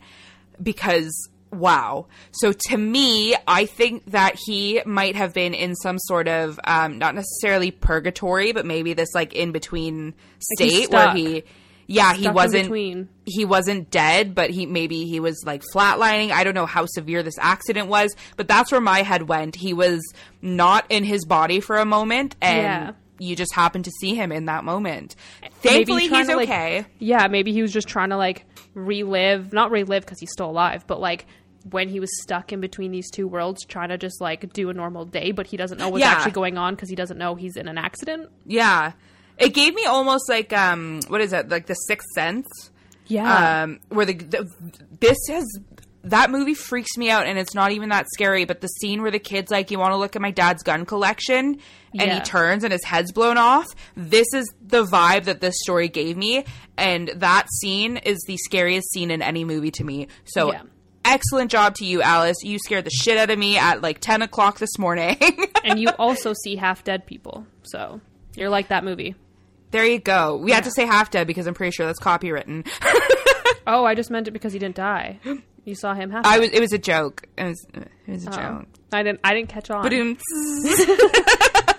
because 0.63 1.31
wow. 1.53 2.07
So 2.33 2.53
to 2.69 2.77
me, 2.77 3.37
I 3.47 3.67
think 3.67 4.11
that 4.11 4.37
he 4.47 4.81
might 4.87 5.17
have 5.17 5.35
been 5.35 5.55
in 5.55 5.75
some 5.77 5.99
sort 5.99 6.27
of 6.29 6.59
um, 6.65 6.99
not 6.99 7.15
necessarily 7.15 7.71
purgatory, 7.71 8.53
but 8.53 8.67
maybe 8.67 8.95
this 8.95 9.11
like 9.15 9.33
in 9.35 9.53
between 9.53 10.15
state 10.55 10.91
where 10.91 11.13
he. 11.15 11.45
Yeah, 11.89 12.15
he 12.15 12.29
wasn't 12.29 13.09
he 13.27 13.45
wasn't 13.45 13.91
dead, 13.91 14.35
but 14.35 14.49
he 14.51 14.65
maybe 14.65 15.05
he 15.05 15.21
was 15.21 15.43
like 15.45 15.63
flatlining. 15.75 16.31
I 16.31 16.43
don't 16.43 16.55
know 16.55 16.65
how 16.65 16.87
severe 16.87 17.23
this 17.23 17.37
accident 17.39 17.89
was, 17.89 18.15
but 18.37 18.49
that's 18.49 18.73
where 18.73 18.81
my 18.81 19.03
head 19.03 19.29
went. 19.29 19.57
He 19.57 19.75
was 19.75 20.01
not 20.41 20.87
in 20.89 21.05
his 21.05 21.27
body 21.27 21.61
for 21.61 21.77
a 21.77 21.85
moment, 21.85 22.35
and 22.41 22.57
Yeah. 22.63 22.93
you 23.19 23.37
just 23.37 23.53
happened 23.53 23.85
to 23.87 23.91
see 24.01 24.15
him 24.15 24.33
in 24.33 24.47
that 24.47 24.65
moment. 24.65 25.17
Thankfully, 25.61 26.07
he's 26.09 26.29
to, 26.29 26.37
like- 26.37 26.49
okay. 26.49 26.87
Yeah, 26.99 27.27
maybe 27.27 27.53
he 27.53 27.61
was 27.61 27.73
just 27.73 27.89
trying 27.89 28.09
to 28.11 28.17
like 28.17 28.47
relive, 28.75 29.53
not 29.53 29.71
relive 29.71 30.05
because 30.05 30.19
he's 30.21 30.33
still 30.33 30.49
alive, 30.49 30.87
but 30.87 30.99
like 31.01 31.27
when 31.71 31.89
he 31.89 32.01
was 32.01 32.11
stuck 32.23 32.53
in 32.53 32.61
between 32.61 32.91
these 32.93 33.11
two 33.11 33.27
worlds, 33.29 33.65
trying 33.65 33.89
to 33.91 33.99
just 33.99 34.21
like 34.21 34.53
do 34.53 34.71
a 34.71 34.75
normal 34.75 35.05
day, 35.05 35.33
but 35.33 35.47
he 35.47 35.57
doesn't 35.57 35.79
know 35.79 35.89
what's 35.89 36.01
Yeah. 36.03 36.11
actually 36.11 36.33
going 36.33 36.59
on 36.59 36.75
because 36.75 36.89
he 36.91 36.97
doesn't 36.97 37.19
know 37.19 37.35
he's 37.35 37.57
in 37.57 37.69
an 37.69 37.79
accident. 37.79 38.31
yeah, 38.47 38.93
it 39.39 39.55
gave 39.55 39.75
me 39.75 39.85
almost 39.87 40.29
like 40.29 40.53
um, 40.53 41.01
what 41.09 41.21
is 41.21 41.33
it? 41.33 41.49
Like 41.49 41.67
the 41.67 41.75
Sixth 41.75 42.09
Sense. 42.15 42.47
Yeah, 43.07 43.63
um, 43.65 43.81
where 43.89 44.07
the, 44.07 44.15
the 44.15 44.51
this 45.01 45.19
has 45.29 45.45
that 46.05 46.31
movie 46.31 46.55
freaks 46.55 46.97
me 46.97 47.11
out, 47.11 47.27
and 47.27 47.39
it's 47.39 47.55
not 47.55 47.73
even 47.73 47.89
that 47.91 48.07
scary. 48.15 48.45
But 48.45 48.61
the 48.61 48.69
scene 48.69 49.03
where 49.03 49.11
the 49.11 49.19
kid's 49.19 49.51
like, 49.51 49.71
"You 49.71 49.79
want 49.79 49.93
to 49.93 49.97
look 49.97 50.15
at 50.17 50.23
my 50.23 50.31
dad's 50.31 50.63
gun 50.63 50.85
collection?" 50.87 51.59
and 51.95 52.11
he 52.11 52.21
turns 52.21 52.65
and 52.65 52.73
his 52.73 52.83
head's 52.85 53.13
blown 53.13 53.37
off. 53.37 53.67
This 53.97 54.33
is 54.33 54.51
the 54.67 54.85
vibe 54.85 55.25
that 55.25 55.41
this 55.43 55.55
story 55.63 55.89
gave 55.89 56.17
me, 56.17 56.45
and 56.79 57.09
that 57.17 57.47
scene 57.61 57.99
is 57.99 58.19
the 58.27 58.37
scariest 58.39 58.91
scene 58.93 59.11
in 59.11 59.21
any 59.23 59.45
movie 59.45 59.71
to 59.73 59.85
me. 59.85 60.09
So. 60.25 60.53
Yeah. 60.53 60.63
Excellent 61.05 61.51
job 61.51 61.75
to 61.77 61.85
you, 61.85 62.01
Alice. 62.03 62.37
You 62.43 62.59
scared 62.59 62.85
the 62.85 62.91
shit 62.91 63.19
out 63.19 63.31
of 63.31 63.39
me 63.39 63.59
at 63.59 63.83
like 63.83 63.99
10 64.01 64.23
o'clock 64.23 64.59
this 64.59 64.79
morning. 64.79 65.17
and 65.65 65.79
you 65.81 65.89
also 65.99 66.33
see 66.45 66.57
half 66.57 66.85
dead 66.85 67.07
people, 67.07 67.47
so 67.63 68.01
you're 68.37 68.49
like 68.51 68.69
that 68.69 68.85
movie. 68.85 69.15
there 69.73 69.85
you 69.85 69.99
go. 69.99 70.37
We 70.37 70.53
had 70.53 70.65
to 70.65 70.71
say 70.71 70.87
half 70.87 71.11
dead 71.11 71.27
because 71.27 71.47
I'm 71.47 71.55
pretty 71.55 71.73
sure 71.73 71.87
that's 71.87 72.01
copywritten. 72.01 72.67
Oh, 73.65 73.85
I 73.85 73.95
just 73.95 74.11
meant 74.11 74.27
it 74.27 74.33
because 74.33 74.53
he 74.53 74.59
didn't 74.59 74.75
die. 74.75 75.21
You 75.65 75.77
saw 75.77 75.95
him 75.95 76.11
half. 76.11 76.27
I 76.27 76.41
was. 76.41 76.49
It 76.51 76.59
was 76.59 76.73
a 76.73 76.79
joke. 76.79 77.29
It 77.39 77.45
was. 77.45 77.65
It 77.75 77.89
was 78.09 78.27
a 78.27 78.31
Oh. 78.31 78.33
joke. 78.59 78.67
I 78.93 79.03
didn't. 79.05 79.21
I 79.23 79.35
didn't 79.35 79.51
catch 79.51 79.71
on. 79.71 79.87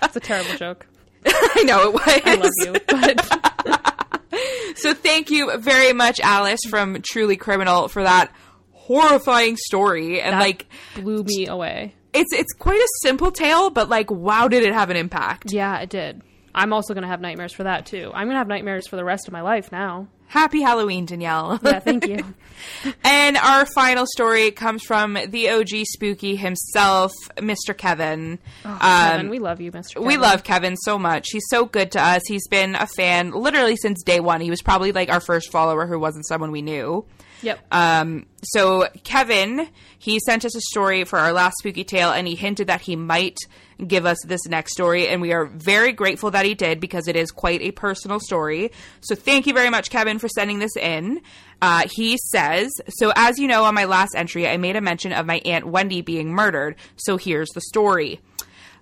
It's 0.05 0.15
a 0.15 0.19
terrible 0.21 0.55
joke. 0.55 0.86
I 1.25 1.63
know 1.65 1.89
it 1.89 1.93
was. 1.93 2.21
I 2.23 2.36
love 2.36 2.51
you, 2.62 2.73
but 2.88 4.77
So 4.77 4.93
thank 4.93 5.29
you 5.29 5.57
very 5.57 5.91
much, 5.91 6.21
Alice 6.21 6.62
from 6.69 7.01
Truly 7.01 7.36
Criminal, 7.36 7.89
for 7.89 8.03
that 8.03 8.31
horrifying 8.83 9.57
story. 9.57 10.21
And 10.21 10.33
that 10.33 10.39
like, 10.39 10.67
blew 10.95 11.23
me 11.23 11.47
away. 11.47 11.95
it's 12.13 12.33
it's 12.33 12.53
quite 12.53 12.79
a 12.79 12.87
simple 13.01 13.31
tale, 13.31 13.69
but 13.69 13.89
like, 13.89 14.11
wow, 14.11 14.47
did 14.47 14.63
it 14.63 14.73
have 14.73 14.89
an 14.89 14.97
impact? 14.97 15.51
Yeah, 15.51 15.79
it 15.79 15.89
did. 15.89 16.21
I'm 16.55 16.73
also 16.73 16.93
gonna 16.93 17.07
have 17.07 17.21
nightmares 17.21 17.53
for 17.53 17.63
that 17.63 17.85
too. 17.85 18.11
I'm 18.13 18.27
gonna 18.27 18.37
have 18.37 18.47
nightmares 18.47 18.87
for 18.87 18.95
the 18.95 19.03
rest 19.03 19.27
of 19.27 19.33
my 19.33 19.41
life 19.41 19.71
now. 19.71 20.07
Happy 20.27 20.61
Halloween, 20.61 21.05
Danielle. 21.05 21.59
Yeah, 21.63 21.79
thank 21.79 22.07
you. 22.07 22.17
and 23.03 23.37
our 23.37 23.65
final 23.67 24.05
story 24.07 24.51
comes 24.51 24.83
from 24.83 25.17
the 25.27 25.49
OG 25.49 25.85
spooky 25.85 26.35
himself, 26.35 27.11
Mr. 27.37 27.77
Kevin. 27.77 28.39
Oh, 28.65 28.77
Kevin, 28.81 29.25
um, 29.27 29.29
we 29.29 29.37
love 29.37 29.61
you, 29.61 29.71
Mr. 29.71 29.93
Kevin. 29.93 30.07
We 30.07 30.17
love 30.17 30.43
Kevin 30.43 30.75
so 30.77 30.97
much. 30.97 31.27
He's 31.31 31.45
so 31.49 31.65
good 31.65 31.91
to 31.91 32.01
us. 32.01 32.23
He's 32.27 32.47
been 32.47 32.75
a 32.75 32.87
fan 32.87 33.31
literally 33.31 33.75
since 33.75 34.01
day 34.03 34.19
one. 34.19 34.41
He 34.41 34.49
was 34.49 34.61
probably 34.61 34.91
like 34.91 35.11
our 35.11 35.19
first 35.19 35.51
follower 35.51 35.85
who 35.85 35.99
wasn't 35.99 36.25
someone 36.27 36.51
we 36.51 36.61
knew. 36.63 37.05
Yep. 37.43 37.60
Um, 37.71 38.25
so 38.41 38.88
Kevin, 39.03 39.67
he 39.99 40.19
sent 40.19 40.45
us 40.45 40.56
a 40.56 40.62
story 40.62 41.03
for 41.03 41.19
our 41.19 41.34
last 41.34 41.58
spooky 41.60 41.84
tale, 41.84 42.12
and 42.12 42.27
he 42.27 42.36
hinted 42.36 42.67
that 42.67 42.82
he 42.82 42.95
might 42.95 43.38
give 43.86 44.06
us 44.06 44.17
this 44.25 44.45
next 44.47 44.73
story, 44.73 45.08
and 45.08 45.21
we 45.21 45.34
are 45.34 45.45
very 45.45 45.91
grateful 45.91 46.32
that 46.32 46.45
he 46.45 46.53
did 46.53 46.79
because 46.79 47.08
it 47.08 47.15
is 47.15 47.32
quite 47.32 47.62
a 47.62 47.71
personal 47.71 48.19
story. 48.19 48.71
So 49.01 49.15
thank 49.15 49.45
you 49.45 49.53
very 49.53 49.69
much, 49.69 49.89
Kevin, 49.89 50.19
for 50.19 50.29
sending 50.29 50.60
this 50.60 50.75
in. 50.77 51.21
Uh, 51.62 51.88
he 51.91 52.17
says, 52.32 52.71
so 52.89 53.12
as 53.15 53.38
you 53.38 53.47
know, 53.47 53.63
on 53.65 53.75
my 53.75 53.86
last 53.86 54.15
entry, 54.15 54.47
I 54.47 54.58
made 54.58 54.75
a 54.75 54.82
mention 54.82 55.13
of 55.13 55.25
my 55.25 55.41
aunt 55.45 55.65
Wendy 55.67 56.01
being 56.01 56.34
murdered. 56.34 56.75
So 56.95 57.17
here's 57.17 57.49
the 57.49 57.62
story. 57.62 58.21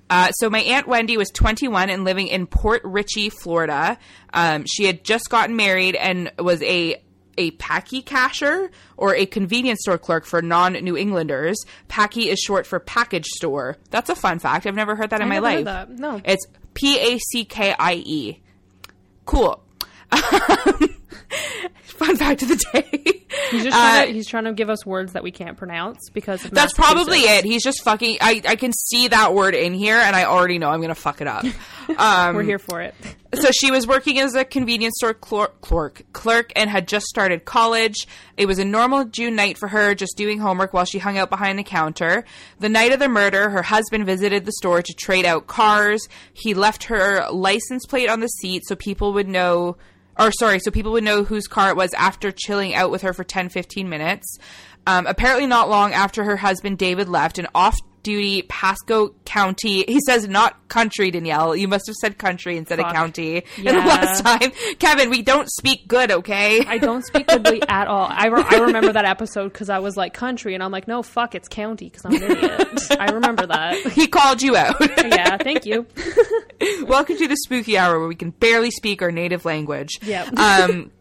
Uh, 0.10 0.30
so 0.32 0.50
my 0.50 0.60
aunt 0.60 0.88
Wendy 0.88 1.16
was 1.16 1.30
21 1.30 1.90
and 1.90 2.04
living 2.04 2.28
in 2.28 2.46
Port 2.46 2.82
Richey, 2.84 3.30
Florida. 3.30 3.98
Um, 4.34 4.66
she 4.68 4.86
had 4.86 5.06
just 5.06 5.30
gotten 5.30 5.56
married 5.56 5.96
and 5.96 6.32
was 6.38 6.62
a 6.64 7.02
a 7.42 7.52
packie 7.52 8.04
casher 8.04 8.70
or 8.98 9.16
a 9.16 9.26
convenience 9.26 9.80
store 9.82 9.98
clerk 9.98 10.26
for 10.26 10.42
non 10.42 10.74
New 10.74 10.96
Englanders. 10.96 11.58
Packie 11.90 12.28
is 12.28 12.40
short 12.40 12.68
for 12.68 12.80
package 12.80 13.26
store. 13.26 13.78
That's 13.90 14.10
a 14.10 14.16
fun 14.16 14.40
fact. 14.40 14.66
I've 14.66 14.76
never 14.76 14.96
heard 14.96 15.10
that 15.10 15.22
in 15.22 15.28
I 15.28 15.30
my 15.30 15.40
life. 15.40 15.66
that. 15.66 15.90
No. 15.90 16.22
It's 16.24 16.46
P 16.74 17.00
A 17.00 17.18
C 17.18 17.46
K 17.46 17.74
I 17.78 17.96
E. 17.96 18.40
Cool. 19.26 19.64
Um, 20.14 20.91
fun 21.84 22.16
fact 22.18 22.42
of 22.44 22.50
the 22.50 22.64
day. 22.74 23.26
He's 23.52 23.64
just 23.64 23.76
trying, 23.76 24.08
to, 24.08 24.14
he's 24.14 24.28
trying 24.28 24.44
to 24.46 24.54
give 24.54 24.70
us 24.70 24.86
words 24.86 25.14
that 25.14 25.24
we 25.24 25.32
can't 25.32 25.58
pronounce 25.58 26.10
because 26.10 26.44
of 26.46 26.52
Uh, 26.52 26.56
That's 26.56 26.74
probably 26.74 27.20
it. 27.20 27.46
He's 27.46 27.64
just 27.64 27.82
fucking. 27.84 28.18
I, 28.22 28.42
I 28.48 28.56
can 28.56 28.72
see 28.74 29.08
that 29.10 29.34
word 29.34 29.56
in 29.56 29.74
here, 29.74 29.96
and 29.98 30.16
I 30.16 30.26
already 30.26 30.58
know 30.58 30.70
I'm 30.70 30.82
gonna 30.82 30.96
fuck 30.96 31.22
it 31.22 31.28
up. 31.28 31.46
Um, 31.98 32.36
We're 32.38 32.44
here 32.44 32.60
for 32.60 32.80
it. 32.80 32.96
so 33.34 33.50
she 33.52 33.70
was 33.70 33.86
working 33.86 34.18
as 34.20 34.34
a 34.34 34.46
convenience 34.46 34.94
store 34.98 35.14
clerk, 35.14 35.60
clerk, 35.60 36.04
clerk 36.14 36.54
and 36.56 36.70
had 36.70 36.88
just 36.88 37.06
started 37.08 37.44
college. 37.44 38.08
It 38.38 38.46
was 38.46 38.60
a 38.60 38.64
normal 38.66 39.04
June 39.06 39.36
night 39.36 39.58
for 39.58 39.68
her, 39.68 39.94
just 39.94 40.16
doing 40.16 40.40
homework 40.40 40.72
while 40.72 40.86
she 40.86 41.00
hung 41.00 41.18
out 41.18 41.30
behind 41.30 41.60
the 41.60 41.64
counter. 41.64 42.24
The 42.60 42.70
night 42.70 42.94
of 42.94 43.00
the 43.00 43.10
murder, 43.10 43.50
her 43.50 43.64
husband 43.64 44.06
visited 44.06 44.46
the 44.46 44.54
store 44.54 44.82
to 44.82 44.94
trade 44.94 45.26
out 45.26 45.48
cars. 45.48 46.08
He 46.32 46.54
left 46.54 46.86
her 46.86 47.30
license 47.30 47.86
plate 47.86 48.10
on 48.10 48.22
the 48.22 48.28
seat 48.30 48.64
so 48.66 48.76
people 48.78 49.12
would 49.14 49.28
know 49.28 49.76
or 50.20 50.32
sorry, 50.32 50.60
so 50.60 50.72
people 50.72 50.92
would 50.92 51.04
know 51.04 51.24
whose 51.24 51.48
car 51.48 51.70
it 51.70 51.76
was 51.76 51.94
after 51.94 52.32
chilling 52.32 52.74
out 52.74 52.92
with 52.92 53.02
her 53.02 53.14
for 53.14 53.24
10 53.24 53.50
15 53.50 53.90
minutes. 53.90 54.38
Um, 54.88 55.06
apparently, 55.08 55.48
not 55.48 55.70
long 55.70 55.94
after 55.94 56.24
her 56.24 56.38
husband 56.38 56.78
David 56.78 57.08
left, 57.08 57.38
an 57.38 57.48
off 57.54 57.78
duty 58.04 58.42
Pasco 58.44 59.10
County, 59.26 59.84
he 59.88 60.00
says 60.06 60.28
not 60.28 60.68
country, 60.68 61.12
Danielle. 61.12 61.56
You 61.56 61.68
must 61.68 61.88
have 61.88 61.96
said 61.96 62.18
country 62.18 62.58
instead 62.58 62.80
of 62.80 62.92
county 62.94 63.38
in 63.38 63.44
Yeah. 63.64 63.72
the 63.74 63.78
last 63.80 64.24
time. 64.24 64.52
Kevin, 64.80 65.10
we 65.10 65.22
don't 65.22 65.50
speak 65.52 65.88
good, 65.88 66.12
okay? 66.12 66.66
I 66.66 66.78
don't 66.78 67.06
speak 67.06 67.28
goodly 67.28 67.62
at 67.68 67.88
all. 67.88 68.08
I, 68.10 68.28
re- 68.28 68.44
I 68.50 68.58
remember 68.60 68.94
that 68.94 69.06
episode 69.06 69.52
because 69.54 69.70
I 69.70 69.80
was 69.80 69.96
like 69.98 70.14
country, 70.14 70.54
and 70.54 70.64
I'm 70.64 70.72
like, 70.72 70.88
no, 70.88 71.04
fuck, 71.04 71.36
it's 71.36 71.48
county 71.48 71.90
because 71.90 72.06
I'm 72.06 72.14
an 72.16 72.24
idiot. 72.24 72.88
I 73.00 73.12
remember 73.12 73.46
that. 73.48 73.78
he 73.94 74.08
called 74.08 74.42
you 74.42 74.56
out. 74.56 74.76
Yeah, 75.02 75.38
thank 75.38 75.66
you. 75.66 75.86
Welcome 76.86 77.18
to 77.18 77.28
the 77.28 77.36
spooky 77.36 77.78
hour 77.78 78.00
where 78.00 78.08
we 78.08 78.16
can 78.16 78.30
barely 78.32 78.72
speak 78.72 79.02
our 79.02 79.12
native 79.12 79.46
language. 79.46 80.00
Yep. 80.04 80.38
Um, 80.38 80.92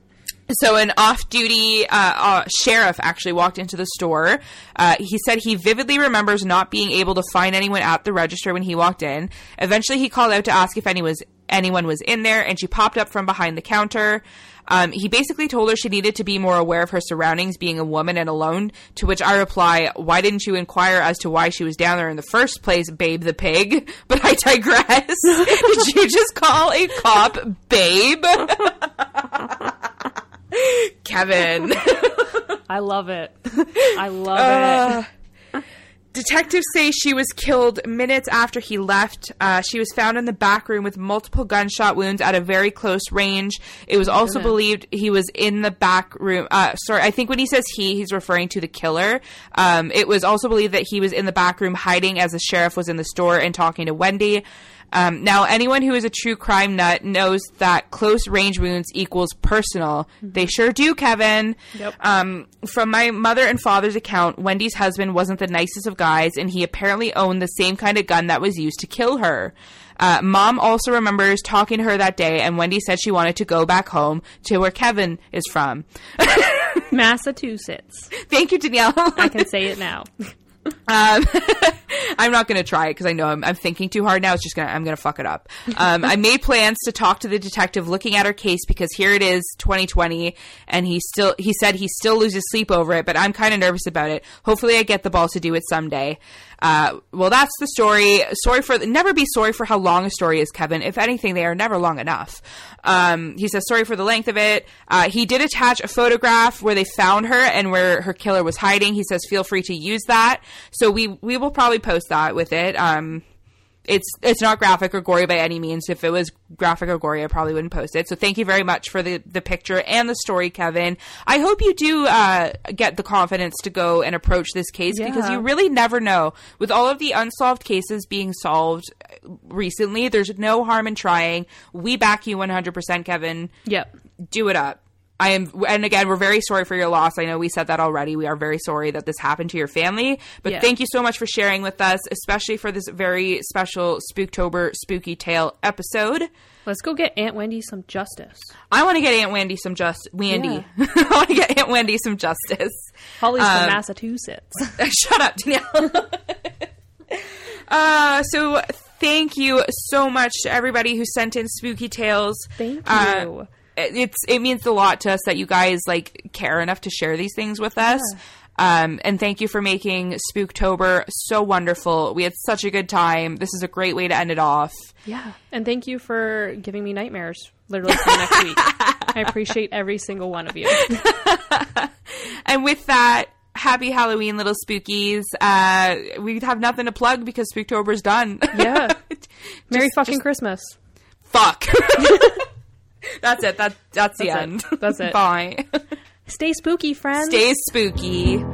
so 0.61 0.77
an 0.77 0.93
off-duty 0.97 1.87
uh, 1.87 1.89
uh, 1.91 2.45
sheriff 2.61 2.99
actually 3.01 3.33
walked 3.33 3.59
into 3.59 3.77
the 3.77 3.87
store. 3.97 4.41
Uh, 4.77 4.97
he 4.99 5.19
said 5.25 5.39
he 5.39 5.55
vividly 5.55 5.99
remembers 5.99 6.45
not 6.45 6.71
being 6.71 6.91
able 6.91 7.15
to 7.15 7.23
find 7.33 7.55
anyone 7.55 7.83
at 7.83 8.05
the 8.05 8.13
register 8.13 8.53
when 8.53 8.63
he 8.63 8.75
walked 8.75 9.03
in. 9.03 9.31
Eventually, 9.59 9.99
he 9.99 10.09
called 10.09 10.33
out 10.33 10.45
to 10.45 10.51
ask 10.51 10.77
if 10.77 10.87
any 10.87 11.03
was 11.03 11.23
anyone 11.49 11.87
was 11.87 12.01
in 12.01 12.23
there, 12.23 12.47
and 12.47 12.59
she 12.59 12.67
popped 12.67 12.97
up 12.97 13.09
from 13.09 13.27
behind 13.27 13.57
the 13.57 13.63
counter. 13.63 14.23
Um, 14.69 14.93
he 14.93 15.09
basically 15.09 15.49
told 15.49 15.69
her 15.69 15.77
she 15.77 15.89
needed 15.89 16.15
to 16.17 16.25
be 16.25 16.39
more 16.39 16.57
aware 16.57 16.83
of 16.83 16.91
her 16.91 17.01
surroundings, 17.01 17.57
being 17.57 17.81
a 17.81 17.85
woman 17.85 18.17
and 18.17 18.29
alone. 18.29 18.71
To 18.97 19.07
which 19.07 19.21
I 19.21 19.39
reply, 19.39 19.91
"Why 19.97 20.21
didn't 20.21 20.47
you 20.47 20.55
inquire 20.55 21.01
as 21.01 21.19
to 21.19 21.31
why 21.31 21.49
she 21.49 21.65
was 21.65 21.77
down 21.77 21.99
there 21.99 22.09
in 22.09 22.17
the 22.17 22.23
first 22.23 22.63
place, 22.63 22.89
Babe 22.91 23.23
the 23.23 23.35
pig?" 23.35 23.91
But 24.09 24.25
I 24.25 24.35
digress. 24.35 25.17
Did 25.25 25.95
you 25.95 26.09
just 26.09 26.35
call 26.35 26.73
a 26.73 26.89
cop 26.89 27.39
Babe? 27.69 28.25
Kevin. 31.05 31.73
I 32.69 32.79
love 32.79 33.09
it. 33.09 33.35
I 33.99 34.09
love 34.09 35.05
it. 35.05 35.65
Detectives 36.13 36.65
say 36.75 36.91
she 36.91 37.15
was 37.15 37.29
killed 37.37 37.79
minutes 37.87 38.27
after 38.27 38.59
he 38.59 38.79
left. 38.79 39.31
Uh, 39.41 39.61
she 39.61 39.79
was 39.79 39.87
found 39.95 40.19
in 40.19 40.25
the 40.25 40.33
back 40.33 40.69
room 40.69 40.83
with 40.83 40.99
multiple 40.99 41.45
gunshot 41.45 41.95
wounds 41.95 42.21
at 42.21 42.35
a 42.35 42.41
very 42.41 42.73
close 42.73 43.13
range. 43.13 43.61
It 43.87 43.97
was 43.97 44.09
also 44.09 44.35
goodness. 44.35 44.51
believed 44.51 44.87
he 44.91 45.11
was 45.11 45.29
in 45.37 45.63
the 45.63 45.71
back 45.71 46.17
room. 46.19 46.49
Uh, 46.51 46.75
sorry, 46.75 47.03
I 47.03 47.13
think 47.13 47.29
when 47.29 47.39
he 47.39 47.47
says 47.47 47.63
he, 47.77 47.95
he's 47.95 48.13
referring 48.13 48.49
to 48.51 48.61
the 48.61 48.67
killer. 48.67 49.21
Um, 49.55 49.93
it 49.93 50.09
was 50.09 50.25
also 50.25 50.49
believed 50.49 50.75
that 50.75 50.85
he 50.89 50.99
was 50.99 51.13
in 51.13 51.27
the 51.27 51.33
back 51.33 51.61
room 51.61 51.75
hiding 51.75 52.19
as 52.19 52.33
the 52.33 52.41
sheriff 52.41 52.77
was 52.77 52.89
in 52.89 52.97
the 52.97 53.05
store 53.05 53.39
and 53.39 53.55
talking 53.55 53.87
to 53.87 53.95
Wendy. 53.95 54.43
Um, 54.93 55.23
now, 55.23 55.45
anyone 55.45 55.83
who 55.83 55.95
is 55.95 56.05
a 56.05 56.11
true 56.11 56.37
crime 56.37 56.77
nut 56.77 57.05
knows 57.05 57.41
that 57.59 57.91
close 57.91 58.27
range 58.27 58.59
wounds 58.59 58.89
equals 58.95 59.33
personal. 59.43 60.09
They 60.23 60.47
sure 60.47 60.73
do, 60.73 60.95
Kevin. 60.95 61.57
Yep. 61.79 61.95
Um, 62.01 62.47
from 62.67 62.91
my 62.91 63.11
mother 63.11 63.43
and 63.43 63.61
father's 63.61 63.97
account, 63.97 64.39
Wendy's 64.39 64.75
husband 64.75 65.15
wasn't 65.15 65.39
the 65.39 65.47
nicest 65.47 65.87
of 65.87 65.97
guys, 65.97 66.33
and 66.37 66.51
he 66.51 66.63
apparently 66.63 67.15
owned 67.15 67.41
the 67.41 67.47
same 67.47 67.77
kind 67.77 67.99
of 67.99 68.07
gun 68.07 68.27
that 68.27 68.41
was 68.41 68.59
used 68.59 68.81
to 68.81 68.87
kill 68.87 69.19
her. 69.19 69.55
Uh, 69.99 70.21
Mom 70.23 70.59
also 70.59 70.93
remembers 70.93 71.43
talking 71.43 71.79
to 71.79 71.85
her 71.85 71.97
that 71.99 72.17
day, 72.17 72.41
and 72.41 72.57
Wendy 72.57 72.81
said 72.81 72.99
she 72.99 73.11
wanted 73.11 73.37
to 73.37 73.45
go 73.45 73.67
back 73.67 73.89
home 73.89 74.23
to 74.45 74.57
where 74.59 74.71
Kevin 74.71 75.19
is 75.31 75.45
from. 75.51 75.85
Massachusetts. 76.91 78.09
Thank 78.29 78.51
you, 78.51 78.59
Danielle. 78.59 78.95
I 78.97 79.29
can 79.29 79.47
say 79.47 79.67
it 79.67 79.79
now. 79.79 80.05
Um, 80.67 81.25
I'm 82.19 82.33
not 82.33 82.49
going 82.49 82.59
to 82.59 82.65
try 82.65 82.89
it 82.89 82.91
because 82.91 83.07
I 83.07 83.13
know 83.13 83.27
I'm, 83.27 83.45
I'm 83.45 83.55
thinking 83.55 83.89
too 83.89 84.05
hard 84.05 84.23
now. 84.23 84.35
It's 84.35 84.43
just 84.43 84.57
gonna 84.57 84.69
I'm 84.71 84.85
going 84.85 84.97
to 84.97 85.01
fuck 85.01 85.19
it 85.19 85.27
up. 85.27 85.49
Um, 85.77 86.05
I 86.05 86.17
made 86.17 86.43
plans 86.43 86.79
to 86.85 86.93
talk 86.93 87.21
to 87.21 87.29
the 87.29 87.39
detective 87.39 87.89
looking 87.89 88.17
at 88.17 88.27
her 88.27 88.33
case 88.33 88.61
because 88.67 88.91
here 88.95 89.13
it 89.13 89.23
is 89.23 89.43
2020 89.59 90.35
and 90.69 90.87
he 90.87 91.01
still 91.01 91.35
he 91.39 91.53
said 91.61 91.77
he 91.77 91.89
still 91.89 92.19
loses 92.19 92.43
sleep 92.51 92.71
over 92.71 92.93
it, 92.95 93.07
but 93.07 93.17
I'm 93.17 93.33
kind 93.33 93.55
of 93.55 93.61
nervous 93.61 93.87
about 93.87 94.11
it. 94.11 94.25
Hopefully, 94.45 94.77
I 94.77 94.83
get 94.83 95.03
the 95.03 95.11
balls 95.11 95.33
to 95.33 95.41
do 95.41 95.55
it 95.55 95.63
someday. 95.69 96.19
Uh, 96.63 97.01
well, 97.13 97.31
that's 97.31 97.53
the 97.59 97.67
story. 97.69 98.23
Sorry 98.45 98.63
for 98.63 98.79
never 98.79 99.15
be 99.15 99.27
sorry 99.35 99.53
for 99.53 99.65
how 99.65 99.79
long 99.79 100.05
a 100.05 100.11
story 100.11 100.41
is, 100.41 100.51
Kevin. 100.51 100.83
If 100.83 100.99
anything, 100.99 101.35
they 101.35 101.45
are 101.45 101.55
never 101.55 101.79
long 101.79 101.99
enough. 101.99 102.43
Um, 102.85 103.37
he 103.39 103.49
says 103.49 103.65
sorry 103.67 103.85
for 103.85 103.97
the 103.97 104.05
length 104.05 104.29
of 104.29 104.37
it. 104.37 104.67
Uh, 104.89 105.09
he 105.09 105.27
did 105.27 105.41
attach 105.41 105.81
a 105.81 105.89
photograph 105.89 106.63
where 106.63 106.75
they 106.75 106.85
found 106.85 107.27
her 107.27 107.35
and 107.35 107.71
where 107.71 108.03
her 108.03 108.13
killer 108.13 108.45
was 108.45 108.57
hiding. 108.57 108.95
He 108.95 109.05
says 109.05 109.23
feel 109.29 109.45
free 109.45 109.63
to 109.63 109.75
use 109.75 110.03
that. 110.09 110.43
So 110.71 110.91
we 110.91 111.09
we 111.09 111.37
will 111.37 111.51
probably 111.51 111.79
post 111.79 112.09
that 112.11 112.35
with 112.35 112.53
it. 112.53 112.77
Um, 112.77 113.23
it's 113.85 114.09
it's 114.23 114.43
not 114.43 114.59
graphic 114.59 114.95
or 114.95 115.01
gory 115.01 115.27
by 115.27 115.37
any 115.37 115.59
means. 115.59 115.89
If 115.89 116.05
it 116.05 116.11
was 116.11 116.31
graphic 116.57 116.89
or 116.89 116.99
gory, 116.99 117.25
I 117.25 117.27
probably 117.27 117.55
wouldn't 117.55 117.73
post 117.73 117.97
it. 117.97 118.09
So 118.09 118.15
thank 118.15 118.39
you 118.39 118.45
very 118.45 118.63
much 118.63 118.91
for 118.91 119.03
the 119.03 119.19
the 119.27 119.41
picture 119.41 119.81
and 119.83 120.09
the 120.09 120.15
story, 120.17 120.51
Kevin. 120.51 120.97
I 121.27 121.39
hope 121.39 121.63
you 121.63 121.75
do 121.75 122.07
uh, 122.07 122.53
get 122.75 122.97
the 122.97 123.03
confidence 123.03 123.55
to 123.63 123.71
go 123.71 124.03
and 124.03 124.15
approach 124.15 124.49
this 124.55 124.71
case 124.71 124.99
because 124.99 125.29
you 125.31 125.41
really 125.41 125.69
never 125.69 126.01
know. 126.01 126.35
With 126.59 126.71
all 126.71 126.89
of 126.89 126.99
the 126.99 127.13
unsolved 127.13 127.65
cases 127.65 128.07
being 128.07 128.33
solved 128.33 128.85
uh, 129.11 129.29
recently, 129.49 130.09
there's 130.09 130.37
no 130.39 130.65
harm 130.65 130.87
in 130.87 130.95
trying. 130.95 131.47
We 131.73 131.97
back 131.97 132.27
you 132.27 132.37
100%, 132.37 133.05
Kevin. 133.05 133.51
Yep. 133.65 133.97
Do 134.31 134.49
it 134.49 134.57
up. 134.57 134.83
I 135.21 135.31
am, 135.31 135.53
and 135.69 135.85
again, 135.85 136.09
we're 136.09 136.17
very 136.17 136.41
sorry 136.41 136.65
for 136.65 136.75
your 136.75 136.89
loss. 136.89 137.13
I 137.19 137.27
know 137.27 137.39
we 137.39 137.49
said 137.51 137.67
that 137.69 137.79
already. 137.79 138.17
We 138.17 138.27
are 138.27 138.35
very 138.37 138.59
sorry 138.59 138.91
that 138.93 139.05
this 139.07 139.19
happened 139.19 139.51
to 139.51 139.59
your 139.59 139.69
family. 139.69 140.19
But 140.43 140.53
Yeah. 140.53 140.61
thank 140.61 140.81
you 140.81 140.87
so 140.91 141.03
much 141.03 141.19
for 141.19 141.27
sharing 141.27 141.61
with 141.63 141.81
us, 141.81 142.01
especially 142.11 142.57
for 142.57 142.73
this 142.73 142.85
very 142.91 143.41
special 143.43 144.01
Spooktober 144.13 144.73
Spooky 144.75 145.15
Tale 145.15 145.55
episode. 145.63 146.23
Let's 146.67 146.81
go 146.81 146.95
get 146.95 147.13
Aunt 147.19 147.35
Wendy 147.35 147.61
some 147.61 147.85
justice. 147.87 148.39
I 148.73 148.83
want 148.85 148.97
to 148.97 149.01
get 149.03 149.13
Aunt 149.15 149.31
Wendy 149.33 149.57
some 149.57 149.75
just 149.75 150.09
Wendy. 150.13 150.65
I 150.79 151.07
want 151.11 151.29
to 151.29 151.35
get 151.35 151.59
Aunt 151.59 151.69
Wendy 151.69 151.99
some 152.03 152.17
justice. 152.17 152.73
Holly's 153.21 153.43
Um, 153.45 153.59
from 153.59 153.67
Massachusetts. 153.75 154.55
Shut 155.03 155.21
up, 155.21 155.37
Danielle. 155.37 155.91
uh, 157.69 158.23
so 158.25 158.61
thank 159.01 159.37
you 159.37 159.65
so 159.69 160.11
much 160.11 160.33
to 160.43 160.53
everybody 160.53 160.97
who 160.97 161.05
sent 161.15 161.37
in 161.37 161.49
spooky 161.49 161.89
tales. 161.89 162.37
Thank 162.57 162.83
Uh, 162.87 163.21
you. 163.23 163.49
It's 163.93 164.17
it 164.29 164.41
means 164.41 164.67
a 164.67 164.73
lot 164.73 165.01
to 165.03 165.13
us 165.13 165.21
that 165.27 165.37
you 165.37 165.47
guys 165.47 165.81
like 165.87 166.31
care 166.33 166.61
enough 166.61 166.83
to 166.83 166.91
share 166.91 167.17
these 167.17 167.33
things 167.35 167.61
with 167.61 167.79
us. 167.79 168.01
Um, 168.59 169.01
and 169.05 169.19
thank 169.19 169.41
you 169.41 169.49
for 169.49 169.63
making 169.63 170.19
Spooktober 170.35 171.05
so 171.09 171.43
wonderful. 171.43 172.13
We 172.15 172.25
had 172.25 172.35
such 172.45 172.65
a 172.65 172.71
good 172.71 172.89
time. 172.91 173.37
This 173.37 173.55
is 173.55 173.63
a 173.63 173.69
great 173.69 173.97
way 173.97 174.07
to 174.09 174.15
end 174.15 174.31
it 174.31 174.39
off. 174.39 174.75
Yeah. 175.07 175.33
And 175.51 175.65
thank 175.65 175.87
you 175.87 175.99
for 175.99 176.55
giving 176.61 176.85
me 176.85 176.93
nightmares 176.93 177.51
literally 177.69 177.97
for 177.97 178.11
next 178.11 178.43
week. 178.45 178.57
I 179.17 179.25
appreciate 179.27 179.71
every 179.73 179.97
single 179.97 180.31
one 180.31 180.47
of 180.47 180.57
you. 180.57 180.69
And 182.47 182.65
with 182.65 182.85
that, 182.87 183.27
happy 183.55 183.91
Halloween, 183.91 184.37
little 184.37 184.55
spookies. 184.67 185.23
Uh, 185.41 186.21
we 186.21 186.41
have 186.41 186.59
nothing 186.59 186.87
to 186.87 186.93
plug 186.93 187.25
because 187.25 187.49
Spooktober's 187.55 188.03
done. 188.03 188.41
Yeah. 188.59 188.93
Merry 189.71 189.87
Just- 189.87 189.95
fucking 189.95 190.15
just- 190.15 190.23
Christmas. 190.23 190.61
Fuck. 191.23 191.65
that's 193.23 193.45
it. 193.45 193.57
That, 193.57 193.75
that's 193.93 194.19
the 194.19 194.29
it. 194.29 194.37
end. 194.37 194.65
That's 194.81 195.01
it. 195.01 195.13
Bye. 195.13 195.67
Stay 196.27 196.53
spooky, 196.53 196.95
friends. 196.95 197.29
Stay 197.29 197.55
spooky. 197.69 198.45